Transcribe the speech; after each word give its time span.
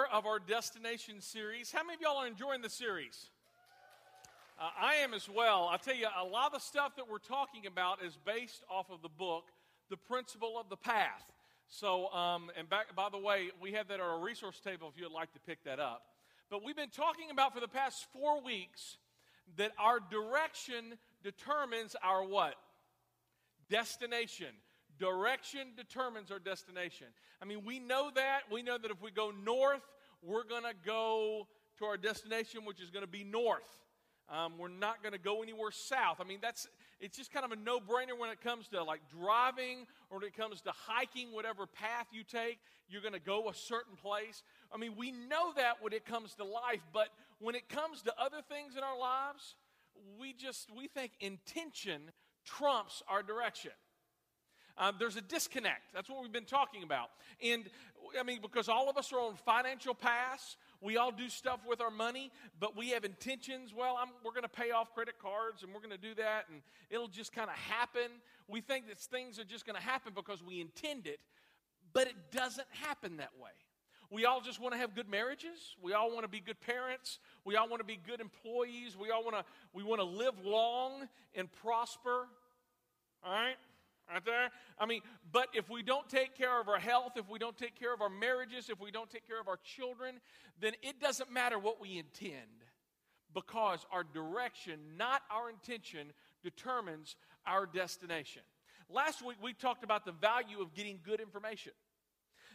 four 0.00 0.16
of 0.16 0.26
our 0.26 0.38
destination 0.38 1.20
series. 1.20 1.72
How 1.72 1.82
many 1.82 1.94
of 1.94 2.00
y'all 2.00 2.18
are 2.18 2.26
enjoying 2.26 2.62
the 2.62 2.70
series? 2.70 3.30
Uh, 4.58 4.68
I 4.80 4.94
am 4.96 5.14
as 5.14 5.28
well. 5.28 5.68
I 5.70 5.76
tell 5.78 5.94
you, 5.94 6.06
a 6.18 6.24
lot 6.24 6.46
of 6.46 6.52
the 6.52 6.60
stuff 6.60 6.96
that 6.96 7.08
we're 7.10 7.18
talking 7.18 7.66
about 7.66 8.02
is 8.04 8.16
based 8.24 8.62
off 8.70 8.90
of 8.90 9.02
the 9.02 9.08
book, 9.08 9.44
The 9.88 9.96
Principle 9.96 10.58
of 10.58 10.68
the 10.68 10.76
Path. 10.76 11.24
So, 11.68 12.08
um, 12.12 12.50
and 12.56 12.68
back, 12.68 12.94
by 12.94 13.08
the 13.10 13.18
way, 13.18 13.50
we 13.60 13.72
have 13.72 13.88
that 13.88 14.00
on 14.00 14.08
our 14.08 14.20
resource 14.20 14.60
table 14.60 14.90
if 14.94 15.00
you'd 15.00 15.12
like 15.12 15.32
to 15.32 15.40
pick 15.40 15.64
that 15.64 15.80
up. 15.80 16.02
But 16.50 16.64
we've 16.64 16.76
been 16.76 16.90
talking 16.90 17.30
about 17.30 17.54
for 17.54 17.60
the 17.60 17.68
past 17.68 18.06
four 18.12 18.42
weeks 18.42 18.98
that 19.56 19.72
our 19.78 20.00
direction 20.00 20.94
determines 21.22 21.96
our 22.02 22.24
what? 22.24 22.54
Destination. 23.68 24.48
Direction 25.00 25.68
determines 25.76 26.30
our 26.30 26.38
destination. 26.38 27.06
I 27.42 27.46
mean, 27.46 27.62
we 27.64 27.78
know 27.78 28.10
that. 28.14 28.42
We 28.52 28.62
know 28.62 28.76
that 28.78 28.90
if 28.90 29.02
we 29.02 29.10
go 29.10 29.32
north, 29.44 29.82
we're 30.22 30.44
going 30.44 30.64
to 30.64 30.74
go 30.84 31.48
to 31.78 31.84
our 31.86 31.96
destination, 31.96 32.66
which 32.66 32.80
is 32.80 32.90
going 32.90 33.04
to 33.04 33.10
be 33.10 33.24
north. 33.24 33.80
Um, 34.28 34.58
we're 34.58 34.68
not 34.68 35.02
going 35.02 35.12
to 35.12 35.18
go 35.18 35.42
anywhere 35.42 35.72
south. 35.72 36.18
I 36.20 36.24
mean, 36.24 36.38
that's 36.40 36.68
it's 37.00 37.16
just 37.16 37.32
kind 37.32 37.44
of 37.44 37.50
a 37.50 37.56
no-brainer 37.56 38.16
when 38.16 38.30
it 38.30 38.40
comes 38.42 38.68
to 38.68 38.84
like 38.84 39.00
driving 39.10 39.86
or 40.10 40.18
when 40.18 40.26
it 40.26 40.36
comes 40.36 40.60
to 40.62 40.72
hiking, 40.86 41.32
whatever 41.32 41.66
path 41.66 42.06
you 42.12 42.22
take, 42.22 42.58
you're 42.88 43.00
going 43.00 43.14
to 43.14 43.18
go 43.18 43.48
a 43.48 43.54
certain 43.54 43.96
place. 43.96 44.42
I 44.72 44.76
mean, 44.76 44.92
we 44.96 45.10
know 45.10 45.52
that 45.56 45.76
when 45.80 45.92
it 45.94 46.04
comes 46.04 46.34
to 46.34 46.44
life, 46.44 46.82
but 46.92 47.08
when 47.40 47.54
it 47.54 47.68
comes 47.68 48.02
to 48.02 48.14
other 48.20 48.42
things 48.48 48.76
in 48.76 48.84
our 48.84 48.98
lives, 48.98 49.56
we 50.20 50.32
just 50.32 50.68
we 50.76 50.86
think 50.86 51.12
intention 51.20 52.02
trumps 52.44 53.02
our 53.08 53.22
direction. 53.22 53.72
Um, 54.78 54.96
there's 54.98 55.16
a 55.16 55.20
disconnect. 55.20 55.92
That's 55.94 56.08
what 56.08 56.22
we've 56.22 56.32
been 56.32 56.44
talking 56.44 56.82
about. 56.82 57.10
And 57.42 57.64
I 58.18 58.22
mean, 58.22 58.40
because 58.40 58.68
all 58.68 58.88
of 58.88 58.96
us 58.96 59.12
are 59.12 59.20
on 59.20 59.36
financial 59.36 59.94
paths, 59.94 60.56
we 60.80 60.96
all 60.96 61.12
do 61.12 61.28
stuff 61.28 61.60
with 61.68 61.80
our 61.80 61.90
money, 61.90 62.32
but 62.58 62.76
we 62.76 62.90
have 62.90 63.04
intentions. 63.04 63.74
Well, 63.76 63.98
I'm, 64.00 64.08
we're 64.24 64.32
going 64.32 64.42
to 64.42 64.48
pay 64.48 64.70
off 64.70 64.94
credit 64.94 65.14
cards 65.20 65.62
and 65.62 65.72
we're 65.72 65.80
going 65.80 65.90
to 65.90 65.98
do 65.98 66.14
that, 66.14 66.46
and 66.50 66.62
it'll 66.90 67.08
just 67.08 67.32
kind 67.32 67.48
of 67.50 67.56
happen. 67.56 68.10
We 68.48 68.60
think 68.60 68.88
that 68.88 68.98
things 68.98 69.38
are 69.38 69.44
just 69.44 69.66
going 69.66 69.76
to 69.76 69.82
happen 69.82 70.12
because 70.14 70.42
we 70.42 70.60
intend 70.60 71.06
it, 71.06 71.20
but 71.92 72.06
it 72.06 72.16
doesn't 72.32 72.68
happen 72.70 73.18
that 73.18 73.32
way. 73.40 73.50
We 74.10 74.24
all 74.24 74.40
just 74.40 74.60
want 74.60 74.74
to 74.74 74.78
have 74.78 74.96
good 74.96 75.08
marriages. 75.08 75.76
We 75.80 75.92
all 75.92 76.10
want 76.10 76.22
to 76.22 76.28
be 76.28 76.40
good 76.40 76.60
parents. 76.60 77.20
We 77.44 77.54
all 77.54 77.68
want 77.68 77.78
to 77.78 77.86
be 77.86 77.96
good 78.04 78.20
employees. 78.20 78.96
We 79.00 79.12
all 79.12 79.22
want 79.22 79.36
to 79.36 79.44
we 79.72 79.84
want 79.84 80.00
to 80.00 80.04
live 80.04 80.34
long 80.44 81.08
and 81.36 81.48
prosper. 81.62 82.26
All 83.22 83.32
right? 83.32 83.54
Right 84.12 84.24
there? 84.24 84.50
I 84.78 84.86
mean, 84.86 85.02
but 85.30 85.48
if 85.54 85.70
we 85.70 85.82
don't 85.82 86.08
take 86.08 86.36
care 86.36 86.60
of 86.60 86.68
our 86.68 86.80
health, 86.80 87.12
if 87.16 87.28
we 87.28 87.38
don't 87.38 87.56
take 87.56 87.78
care 87.78 87.94
of 87.94 88.00
our 88.00 88.08
marriages, 88.08 88.68
if 88.68 88.80
we 88.80 88.90
don't 88.90 89.08
take 89.08 89.26
care 89.26 89.40
of 89.40 89.46
our 89.46 89.58
children, 89.62 90.16
then 90.60 90.72
it 90.82 91.00
doesn't 91.00 91.30
matter 91.30 91.58
what 91.58 91.80
we 91.80 91.96
intend 91.98 92.64
because 93.32 93.86
our 93.92 94.02
direction, 94.02 94.80
not 94.96 95.22
our 95.30 95.48
intention, 95.48 96.12
determines 96.42 97.14
our 97.46 97.66
destination. 97.66 98.42
Last 98.88 99.24
week 99.24 99.36
we 99.40 99.52
talked 99.52 99.84
about 99.84 100.04
the 100.04 100.12
value 100.12 100.60
of 100.60 100.74
getting 100.74 100.98
good 101.04 101.20
information. 101.20 101.72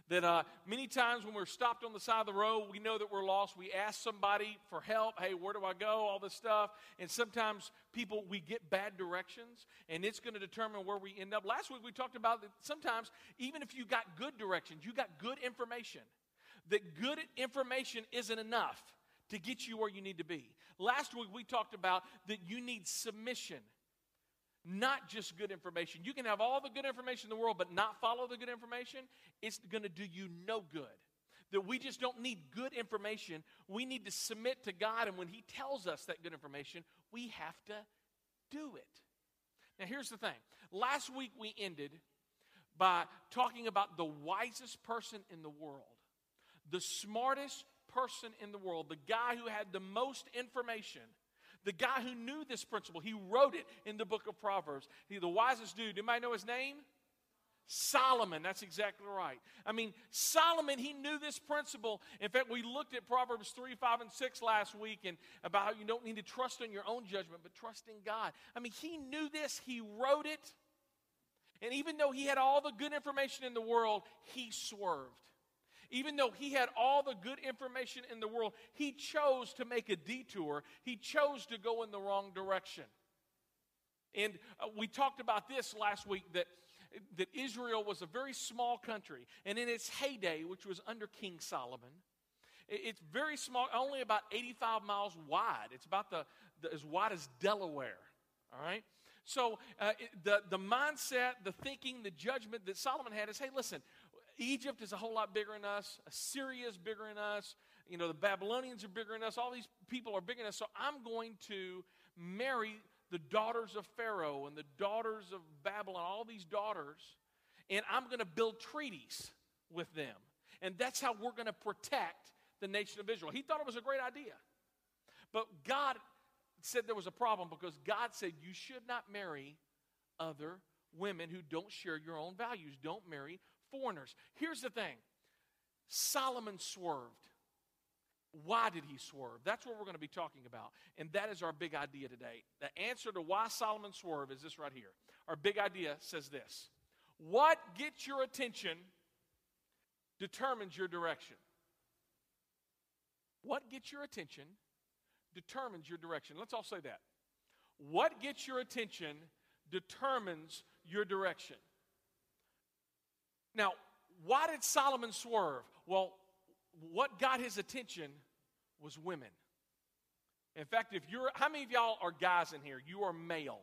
That 0.09 0.23
uh, 0.23 0.43
many 0.67 0.85
times 0.85 1.25
when 1.25 1.33
we're 1.33 1.47
stopped 1.47 1.83
on 1.83 1.91
the 1.91 1.99
side 1.99 2.19
of 2.19 2.27
the 2.27 2.33
road, 2.33 2.67
we 2.71 2.77
know 2.77 2.97
that 2.97 3.11
we're 3.11 3.25
lost. 3.25 3.57
We 3.57 3.71
ask 3.71 3.99
somebody 3.99 4.57
for 4.69 4.79
help. 4.81 5.19
Hey, 5.19 5.33
where 5.33 5.53
do 5.53 5.63
I 5.65 5.73
go? 5.73 5.87
All 5.87 6.19
this 6.19 6.33
stuff. 6.33 6.69
And 6.99 7.09
sometimes 7.09 7.71
people, 7.91 8.23
we 8.29 8.39
get 8.39 8.69
bad 8.69 8.97
directions, 8.97 9.65
and 9.89 10.05
it's 10.05 10.19
going 10.19 10.35
to 10.35 10.39
determine 10.39 10.85
where 10.85 10.99
we 10.99 11.15
end 11.19 11.33
up. 11.33 11.43
Last 11.43 11.71
week 11.71 11.79
we 11.83 11.91
talked 11.91 12.15
about 12.15 12.41
that 12.41 12.51
sometimes, 12.61 13.09
even 13.39 13.63
if 13.63 13.75
you 13.75 13.83
got 13.83 14.15
good 14.15 14.37
directions, 14.37 14.85
you 14.85 14.93
got 14.93 15.09
good 15.17 15.37
information, 15.43 16.01
that 16.69 16.99
good 17.01 17.19
information 17.35 18.03
isn't 18.11 18.39
enough 18.39 18.81
to 19.29 19.39
get 19.39 19.67
you 19.67 19.77
where 19.77 19.89
you 19.89 20.01
need 20.01 20.19
to 20.19 20.25
be. 20.25 20.51
Last 20.77 21.15
week 21.15 21.29
we 21.33 21.43
talked 21.43 21.73
about 21.73 22.03
that 22.27 22.37
you 22.45 22.61
need 22.61 22.87
submission 22.87 23.57
not 24.65 25.07
just 25.07 25.37
good 25.37 25.51
information. 25.51 26.01
You 26.03 26.13
can 26.13 26.25
have 26.25 26.41
all 26.41 26.59
the 26.61 26.69
good 26.69 26.85
information 26.85 27.29
in 27.31 27.37
the 27.37 27.41
world, 27.41 27.57
but 27.57 27.73
not 27.73 27.99
follow 28.01 28.27
the 28.27 28.37
good 28.37 28.49
information. 28.49 29.01
It's 29.41 29.59
going 29.71 29.83
to 29.83 29.89
do 29.89 30.03
you 30.03 30.27
no 30.47 30.63
good. 30.73 30.83
That 31.51 31.67
we 31.67 31.77
just 31.77 32.01
don't 32.01 32.21
need 32.21 32.39
good 32.55 32.73
information. 32.73 33.43
We 33.67 33.85
need 33.85 34.05
to 34.05 34.11
submit 34.11 34.63
to 34.63 34.73
God, 34.73 35.07
and 35.07 35.17
when 35.17 35.27
He 35.27 35.43
tells 35.55 35.85
us 35.85 36.05
that 36.05 36.23
good 36.23 36.33
information, 36.33 36.83
we 37.11 37.29
have 37.37 37.55
to 37.67 37.73
do 38.49 38.75
it. 38.75 38.87
Now, 39.79 39.85
here's 39.85 40.09
the 40.09 40.17
thing. 40.17 40.35
Last 40.71 41.15
week 41.15 41.31
we 41.39 41.53
ended 41.57 41.91
by 42.77 43.03
talking 43.31 43.67
about 43.67 43.97
the 43.97 44.05
wisest 44.05 44.81
person 44.83 45.19
in 45.31 45.43
the 45.43 45.49
world, 45.49 45.83
the 46.71 46.81
smartest 46.81 47.63
person 47.93 48.29
in 48.41 48.51
the 48.51 48.57
world, 48.57 48.87
the 48.89 48.97
guy 49.07 49.35
who 49.35 49.47
had 49.47 49.67
the 49.71 49.79
most 49.79 50.27
information 50.33 51.01
the 51.65 51.73
guy 51.73 52.01
who 52.01 52.15
knew 52.15 52.45
this 52.47 52.63
principle, 52.63 53.01
he 53.01 53.13
wrote 53.29 53.55
it 53.55 53.65
in 53.85 53.97
the 53.97 54.05
book 54.05 54.27
of 54.27 54.39
Proverbs. 54.39 54.87
He, 55.09 55.17
the 55.17 55.27
wisest 55.27 55.75
dude. 55.75 55.97
Anybody 55.97 56.21
know 56.21 56.33
his 56.33 56.45
name? 56.45 56.77
Solomon. 57.67 58.43
That's 58.43 58.61
exactly 58.61 59.07
right. 59.07 59.39
I 59.65 59.71
mean, 59.71 59.93
Solomon, 60.11 60.77
he 60.77 60.93
knew 60.93 61.17
this 61.17 61.39
principle. 61.39 62.01
In 62.21 62.29
fact, 62.29 62.49
we 62.49 62.61
looked 62.61 62.95
at 62.95 63.07
Proverbs 63.07 63.49
3, 63.49 63.73
5, 63.75 64.01
and 64.01 64.11
6 64.11 64.41
last 64.41 64.75
week 64.75 64.99
and 65.03 65.17
about 65.43 65.65
how 65.65 65.71
you 65.71 65.85
don't 65.85 66.05
need 66.05 66.17
to 66.17 66.21
trust 66.21 66.61
in 66.61 66.71
your 66.71 66.83
own 66.87 67.05
judgment, 67.05 67.41
but 67.41 67.53
trust 67.55 67.87
in 67.87 67.95
God. 68.05 68.31
I 68.55 68.59
mean, 68.59 68.71
he 68.71 68.97
knew 68.97 69.29
this, 69.29 69.59
he 69.65 69.81
wrote 69.81 70.27
it. 70.27 70.53
And 71.61 71.73
even 71.73 71.97
though 71.97 72.11
he 72.11 72.25
had 72.25 72.37
all 72.37 72.61
the 72.61 72.73
good 72.77 72.93
information 72.93 73.45
in 73.45 73.53
the 73.53 73.61
world, 73.61 74.03
he 74.23 74.51
swerved. 74.51 75.09
Even 75.95 76.17
though 76.17 76.31
he 76.37 76.51
had 76.51 76.67
all 76.77 77.03
the 77.03 77.15
good 77.23 77.39
information 77.39 78.01
in 78.11 78.19
the 78.19 78.27
world, 78.27 78.51
he 78.73 78.91
chose 78.91 79.53
to 79.53 79.63
make 79.63 79.89
a 79.89 79.95
detour. 79.95 80.61
He 80.83 80.97
chose 80.97 81.45
to 81.45 81.57
go 81.57 81.83
in 81.83 81.91
the 81.91 81.99
wrong 81.99 82.31
direction. 82.35 82.83
And 84.13 84.33
uh, 84.59 84.65
we 84.77 84.87
talked 84.87 85.21
about 85.21 85.47
this 85.47 85.73
last 85.73 86.05
week 86.05 86.23
that, 86.33 86.47
that 87.15 87.29
Israel 87.33 87.81
was 87.81 88.01
a 88.01 88.05
very 88.05 88.33
small 88.33 88.77
country. 88.77 89.25
And 89.45 89.57
in 89.57 89.69
its 89.69 89.87
heyday, 89.87 90.43
which 90.43 90.65
was 90.65 90.81
under 90.85 91.07
King 91.07 91.39
Solomon, 91.39 91.91
it's 92.67 92.99
very 93.13 93.37
small, 93.37 93.67
only 93.73 94.01
about 94.01 94.21
85 94.33 94.83
miles 94.83 95.15
wide. 95.29 95.67
It's 95.71 95.85
about 95.85 96.09
the, 96.09 96.25
the 96.61 96.73
as 96.73 96.83
wide 96.83 97.13
as 97.13 97.29
Delaware. 97.39 97.99
All 98.51 98.65
right? 98.65 98.83
So 99.25 99.57
uh, 99.79 99.93
the, 100.23 100.41
the 100.49 100.59
mindset, 100.59 101.31
the 101.43 101.51
thinking, 101.51 102.03
the 102.03 102.11
judgment 102.11 102.65
that 102.67 102.77
Solomon 102.77 103.11
had 103.11 103.27
is 103.27 103.39
hey, 103.39 103.49
listen, 103.55 103.81
Egypt 104.37 104.81
is 104.81 104.91
a 104.91 104.97
whole 104.97 105.13
lot 105.13 105.33
bigger 105.33 105.51
than 105.53 105.65
us. 105.65 105.99
Assyria 106.07 106.67
is 106.67 106.77
bigger 106.77 107.03
than 107.07 107.17
us. 107.17 107.55
You 107.87 107.97
know, 107.97 108.07
the 108.07 108.13
Babylonians 108.13 108.83
are 108.83 108.89
bigger 108.89 109.13
than 109.13 109.23
us. 109.23 109.37
All 109.37 109.51
these 109.51 109.67
people 109.87 110.15
are 110.15 110.21
bigger 110.21 110.39
than 110.39 110.47
us. 110.47 110.57
So 110.57 110.65
I'm 110.75 111.03
going 111.03 111.33
to 111.47 111.83
marry 112.17 112.75
the 113.11 113.19
daughters 113.19 113.75
of 113.77 113.85
Pharaoh 113.97 114.47
and 114.47 114.57
the 114.57 114.65
daughters 114.77 115.25
of 115.33 115.41
Babylon, 115.63 116.03
all 116.05 116.25
these 116.25 116.43
daughters, 116.43 116.97
and 117.69 117.81
I'm 117.89 118.05
going 118.05 118.19
to 118.19 118.25
build 118.25 118.59
treaties 118.59 119.31
with 119.71 119.93
them. 119.93 120.15
And 120.61 120.75
that's 120.77 120.99
how 120.99 121.13
we're 121.13 121.31
going 121.31 121.45
to 121.45 121.53
protect 121.53 122.31
the 122.61 122.67
nation 122.67 122.99
of 122.99 123.09
Israel. 123.09 123.31
He 123.31 123.41
thought 123.41 123.59
it 123.59 123.65
was 123.65 123.75
a 123.75 123.81
great 123.81 124.01
idea. 124.01 124.33
But 125.31 125.47
God 125.67 125.97
said 126.61 126.83
there 126.87 126.95
was 126.95 127.07
a 127.07 127.11
problem 127.11 127.49
because 127.49 127.77
God 127.85 128.09
said 128.11 128.31
you 128.41 128.53
should 128.53 128.87
not 128.87 129.03
marry 129.11 129.57
other 130.19 130.59
women 130.97 131.29
who 131.29 131.39
don't 131.49 131.71
share 131.71 131.97
your 131.97 132.17
own 132.17 132.35
values. 132.35 132.75
Don't 132.81 133.07
marry 133.09 133.39
foreigners. 133.71 134.15
Here's 134.35 134.61
the 134.61 134.69
thing 134.69 134.95
Solomon 135.87 136.59
swerved. 136.59 137.29
Why 138.43 138.69
did 138.69 138.83
he 138.85 138.97
swerve? 138.97 139.39
That's 139.45 139.65
what 139.65 139.75
we're 139.77 139.85
going 139.85 139.95
to 139.95 139.99
be 139.99 140.07
talking 140.07 140.41
about. 140.45 140.71
And 140.97 141.09
that 141.13 141.29
is 141.31 141.41
our 141.41 141.53
big 141.53 141.73
idea 141.73 142.09
today. 142.09 142.43
The 142.59 142.77
answer 142.77 143.11
to 143.13 143.21
why 143.21 143.47
Solomon 143.47 143.93
swerved 143.93 144.31
is 144.31 144.41
this 144.41 144.59
right 144.59 144.73
here. 144.73 144.91
Our 145.29 145.37
big 145.37 145.57
idea 145.57 145.95
says 145.99 146.27
this 146.27 146.69
What 147.17 147.57
gets 147.77 148.05
your 148.05 148.23
attention 148.23 148.77
determines 150.19 150.77
your 150.77 150.87
direction. 150.87 151.37
What 153.41 153.69
gets 153.69 153.91
your 153.91 154.03
attention 154.03 154.45
determines 155.33 155.87
your 155.87 155.97
direction. 155.97 156.35
Let's 156.39 156.53
all 156.53 156.63
say 156.63 156.79
that. 156.83 156.99
What 157.77 158.21
gets 158.21 158.47
your 158.47 158.59
attention 158.59 159.17
determines 159.71 160.63
your 160.85 161.05
direction. 161.05 161.57
Now, 163.55 163.71
why 164.25 164.47
did 164.47 164.63
Solomon 164.63 165.11
swerve? 165.11 165.63
Well, 165.85 166.13
what 166.91 167.19
got 167.19 167.39
his 167.39 167.57
attention 167.57 168.11
was 168.81 168.97
women. 168.97 169.29
In 170.55 170.65
fact, 170.65 170.93
if 170.93 171.03
you're, 171.09 171.29
how 171.33 171.49
many 171.49 171.63
of 171.63 171.71
y'all 171.71 171.97
are 172.01 172.11
guys 172.11 172.53
in 172.53 172.61
here? 172.63 172.81
You 172.87 173.03
are 173.03 173.13
male. 173.13 173.59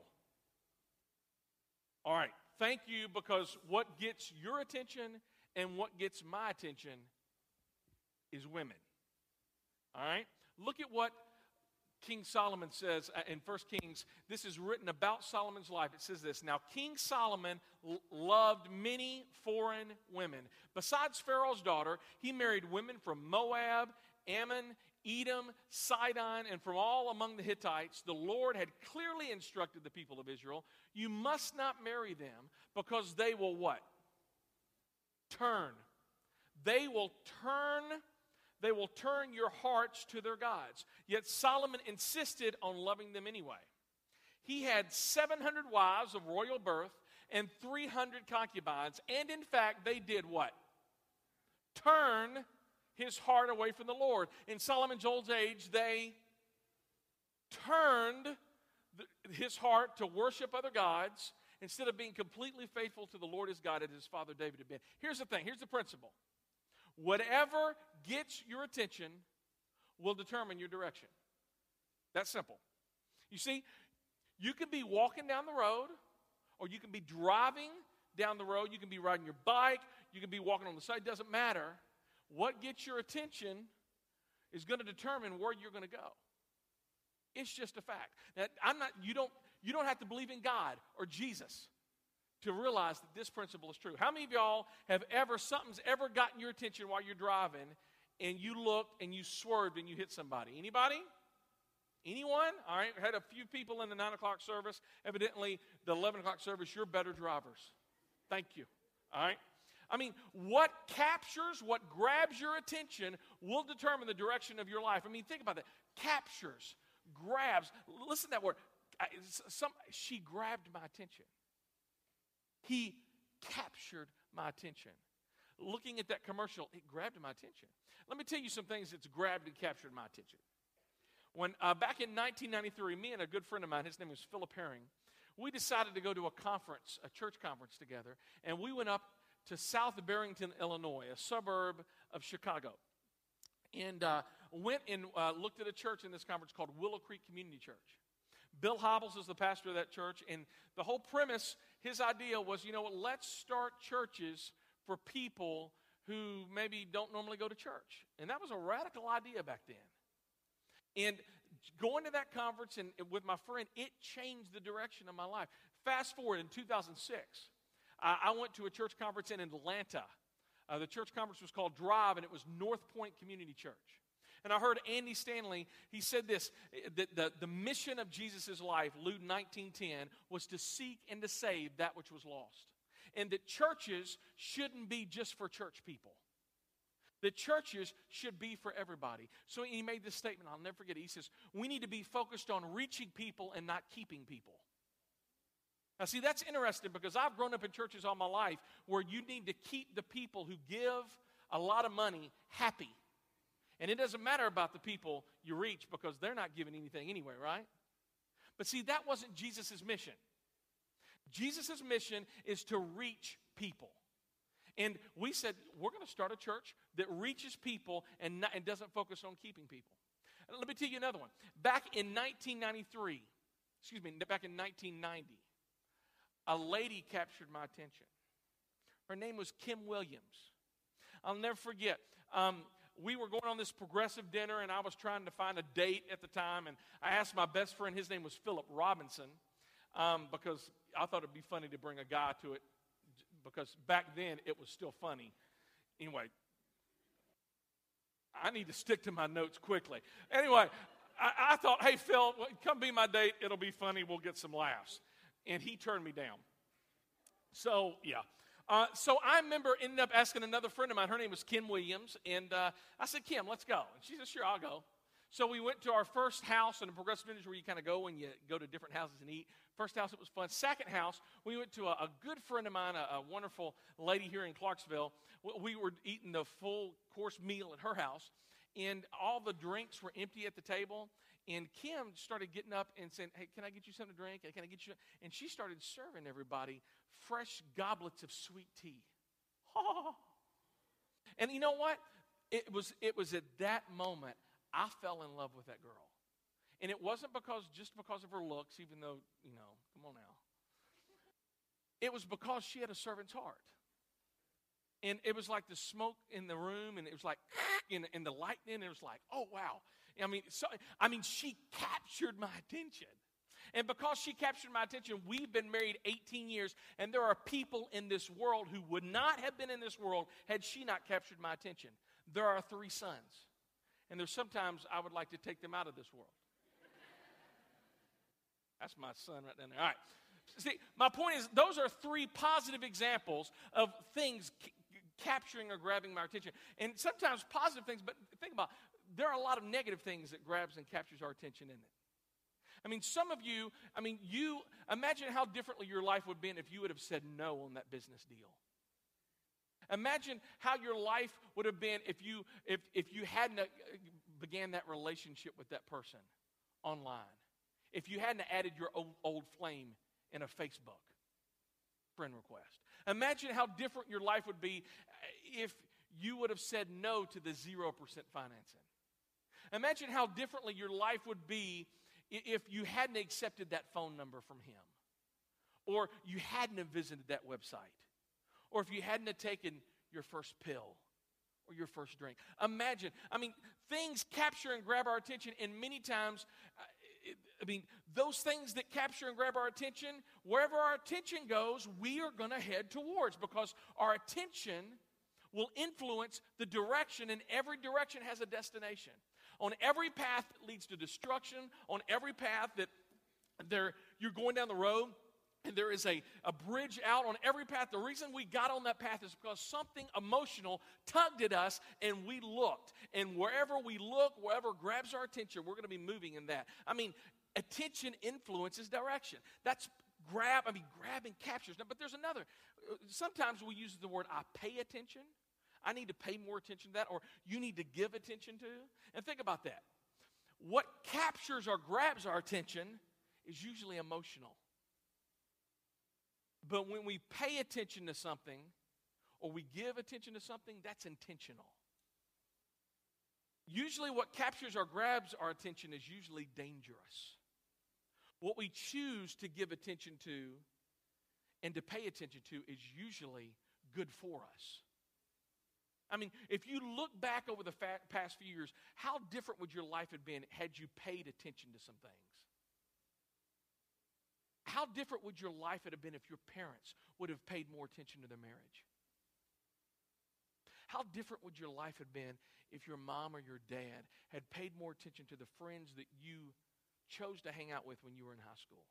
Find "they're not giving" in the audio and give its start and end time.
206.21-206.77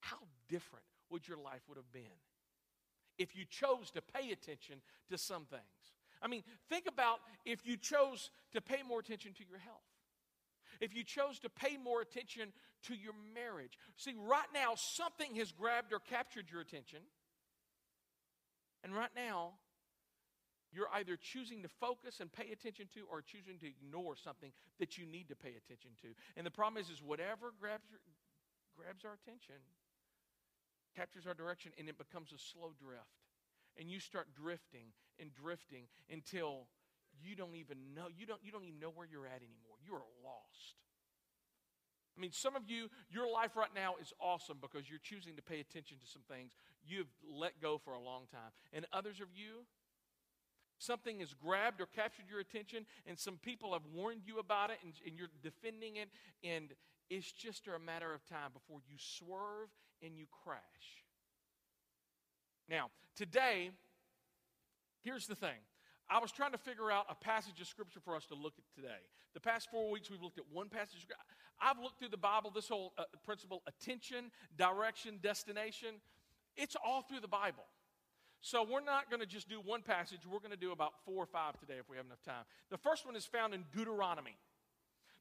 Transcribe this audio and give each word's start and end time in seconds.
How 0.00 0.18
different 0.48 0.86
would 1.10 1.28
your 1.28 1.36
life 1.36 1.60
would 1.68 1.76
have 1.76 1.92
been 1.92 2.16
if 3.18 3.36
you 3.36 3.44
chose 3.44 3.90
to 3.92 4.00
pay 4.00 4.32
attention 4.32 4.80
to 5.10 5.18
some 5.18 5.44
things? 5.44 5.97
I 6.22 6.28
mean, 6.28 6.42
think 6.68 6.86
about 6.86 7.18
if 7.44 7.66
you 7.66 7.76
chose 7.76 8.30
to 8.52 8.60
pay 8.60 8.82
more 8.86 9.00
attention 9.00 9.32
to 9.34 9.44
your 9.48 9.58
health. 9.58 9.76
If 10.80 10.94
you 10.94 11.02
chose 11.02 11.38
to 11.40 11.48
pay 11.48 11.76
more 11.76 12.00
attention 12.00 12.52
to 12.84 12.94
your 12.94 13.14
marriage. 13.34 13.78
See, 13.96 14.14
right 14.16 14.46
now, 14.54 14.74
something 14.76 15.34
has 15.36 15.50
grabbed 15.52 15.92
or 15.92 15.98
captured 15.98 16.46
your 16.50 16.60
attention. 16.60 17.00
And 18.84 18.94
right 18.94 19.10
now, 19.16 19.54
you're 20.72 20.88
either 20.94 21.16
choosing 21.16 21.62
to 21.62 21.68
focus 21.68 22.20
and 22.20 22.30
pay 22.30 22.52
attention 22.52 22.86
to 22.94 23.00
or 23.10 23.22
choosing 23.22 23.58
to 23.58 23.66
ignore 23.66 24.14
something 24.16 24.52
that 24.78 24.98
you 24.98 25.06
need 25.06 25.28
to 25.28 25.36
pay 25.36 25.54
attention 25.56 25.90
to. 26.02 26.08
And 26.36 26.46
the 26.46 26.50
problem 26.50 26.80
is, 26.80 26.90
is 26.90 27.02
whatever 27.02 27.52
grabs, 27.58 27.88
your, 27.90 28.00
grabs 28.76 29.04
our 29.04 29.16
attention 29.16 29.56
captures 30.94 31.26
our 31.26 31.34
direction 31.34 31.72
and 31.78 31.88
it 31.88 31.96
becomes 31.96 32.32
a 32.32 32.38
slow 32.38 32.74
drift 32.74 33.27
and 33.78 33.90
you 33.90 34.00
start 34.00 34.26
drifting 34.34 34.92
and 35.20 35.30
drifting 35.32 35.84
until 36.10 36.66
you 37.22 37.34
don't 37.34 37.54
even 37.54 37.78
know 37.94 38.06
you 38.16 38.26
don't 38.26 38.40
you 38.42 38.52
don't 38.52 38.64
even 38.64 38.80
know 38.80 38.90
where 38.94 39.06
you're 39.10 39.26
at 39.26 39.42
anymore. 39.42 39.78
You're 39.84 40.04
lost. 40.24 40.76
I 42.16 42.20
mean 42.20 42.32
some 42.32 42.56
of 42.56 42.62
you 42.66 42.88
your 43.10 43.30
life 43.30 43.56
right 43.56 43.72
now 43.74 43.94
is 44.00 44.12
awesome 44.20 44.58
because 44.60 44.90
you're 44.90 45.02
choosing 45.02 45.36
to 45.36 45.42
pay 45.42 45.60
attention 45.60 45.98
to 45.98 46.06
some 46.06 46.22
things 46.28 46.52
you've 46.86 47.10
let 47.30 47.60
go 47.60 47.78
for 47.78 47.94
a 47.94 48.00
long 48.00 48.26
time. 48.30 48.50
And 48.72 48.86
others 48.92 49.20
of 49.20 49.28
you 49.34 49.66
something 50.78 51.18
has 51.20 51.34
grabbed 51.34 51.80
or 51.80 51.86
captured 51.86 52.26
your 52.30 52.40
attention 52.40 52.86
and 53.06 53.18
some 53.18 53.36
people 53.36 53.72
have 53.72 53.82
warned 53.92 54.22
you 54.24 54.38
about 54.38 54.70
it 54.70 54.78
and, 54.84 54.92
and 55.06 55.16
you're 55.18 55.30
defending 55.42 55.96
it. 55.96 56.08
And 56.44 56.74
it's 57.10 57.32
just 57.32 57.66
a 57.66 57.78
matter 57.78 58.12
of 58.14 58.24
time 58.26 58.50
before 58.52 58.80
you 58.88 58.96
swerve 58.98 59.70
and 60.02 60.16
you 60.16 60.26
crash 60.44 61.07
now, 62.68 62.90
today, 63.16 63.70
here's 65.02 65.26
the 65.26 65.34
thing. 65.34 65.56
I 66.10 66.18
was 66.20 66.32
trying 66.32 66.52
to 66.52 66.58
figure 66.58 66.90
out 66.90 67.06
a 67.10 67.14
passage 67.14 67.60
of 67.60 67.66
scripture 67.66 68.00
for 68.00 68.16
us 68.16 68.26
to 68.26 68.34
look 68.34 68.54
at 68.58 68.64
today. 68.74 69.00
The 69.34 69.40
past 69.40 69.68
four 69.70 69.90
weeks, 69.90 70.10
we've 70.10 70.22
looked 70.22 70.38
at 70.38 70.44
one 70.50 70.68
passage. 70.68 71.06
I've 71.60 71.78
looked 71.78 71.98
through 71.98 72.08
the 72.08 72.16
Bible, 72.16 72.50
this 72.54 72.68
whole 72.68 72.94
uh, 72.96 73.04
principle 73.24 73.62
attention, 73.66 74.30
direction, 74.56 75.18
destination. 75.22 76.00
It's 76.56 76.76
all 76.84 77.02
through 77.02 77.20
the 77.20 77.28
Bible. 77.28 77.64
So 78.40 78.64
we're 78.68 78.80
not 78.80 79.10
going 79.10 79.20
to 79.20 79.26
just 79.26 79.48
do 79.48 79.60
one 79.60 79.82
passage. 79.82 80.20
We're 80.30 80.38
going 80.38 80.52
to 80.52 80.56
do 80.56 80.72
about 80.72 80.92
four 81.04 81.22
or 81.22 81.26
five 81.26 81.58
today 81.58 81.74
if 81.78 81.90
we 81.90 81.96
have 81.96 82.06
enough 82.06 82.22
time. 82.22 82.44
The 82.70 82.78
first 82.78 83.04
one 83.04 83.16
is 83.16 83.26
found 83.26 83.52
in 83.52 83.64
Deuteronomy. 83.74 84.36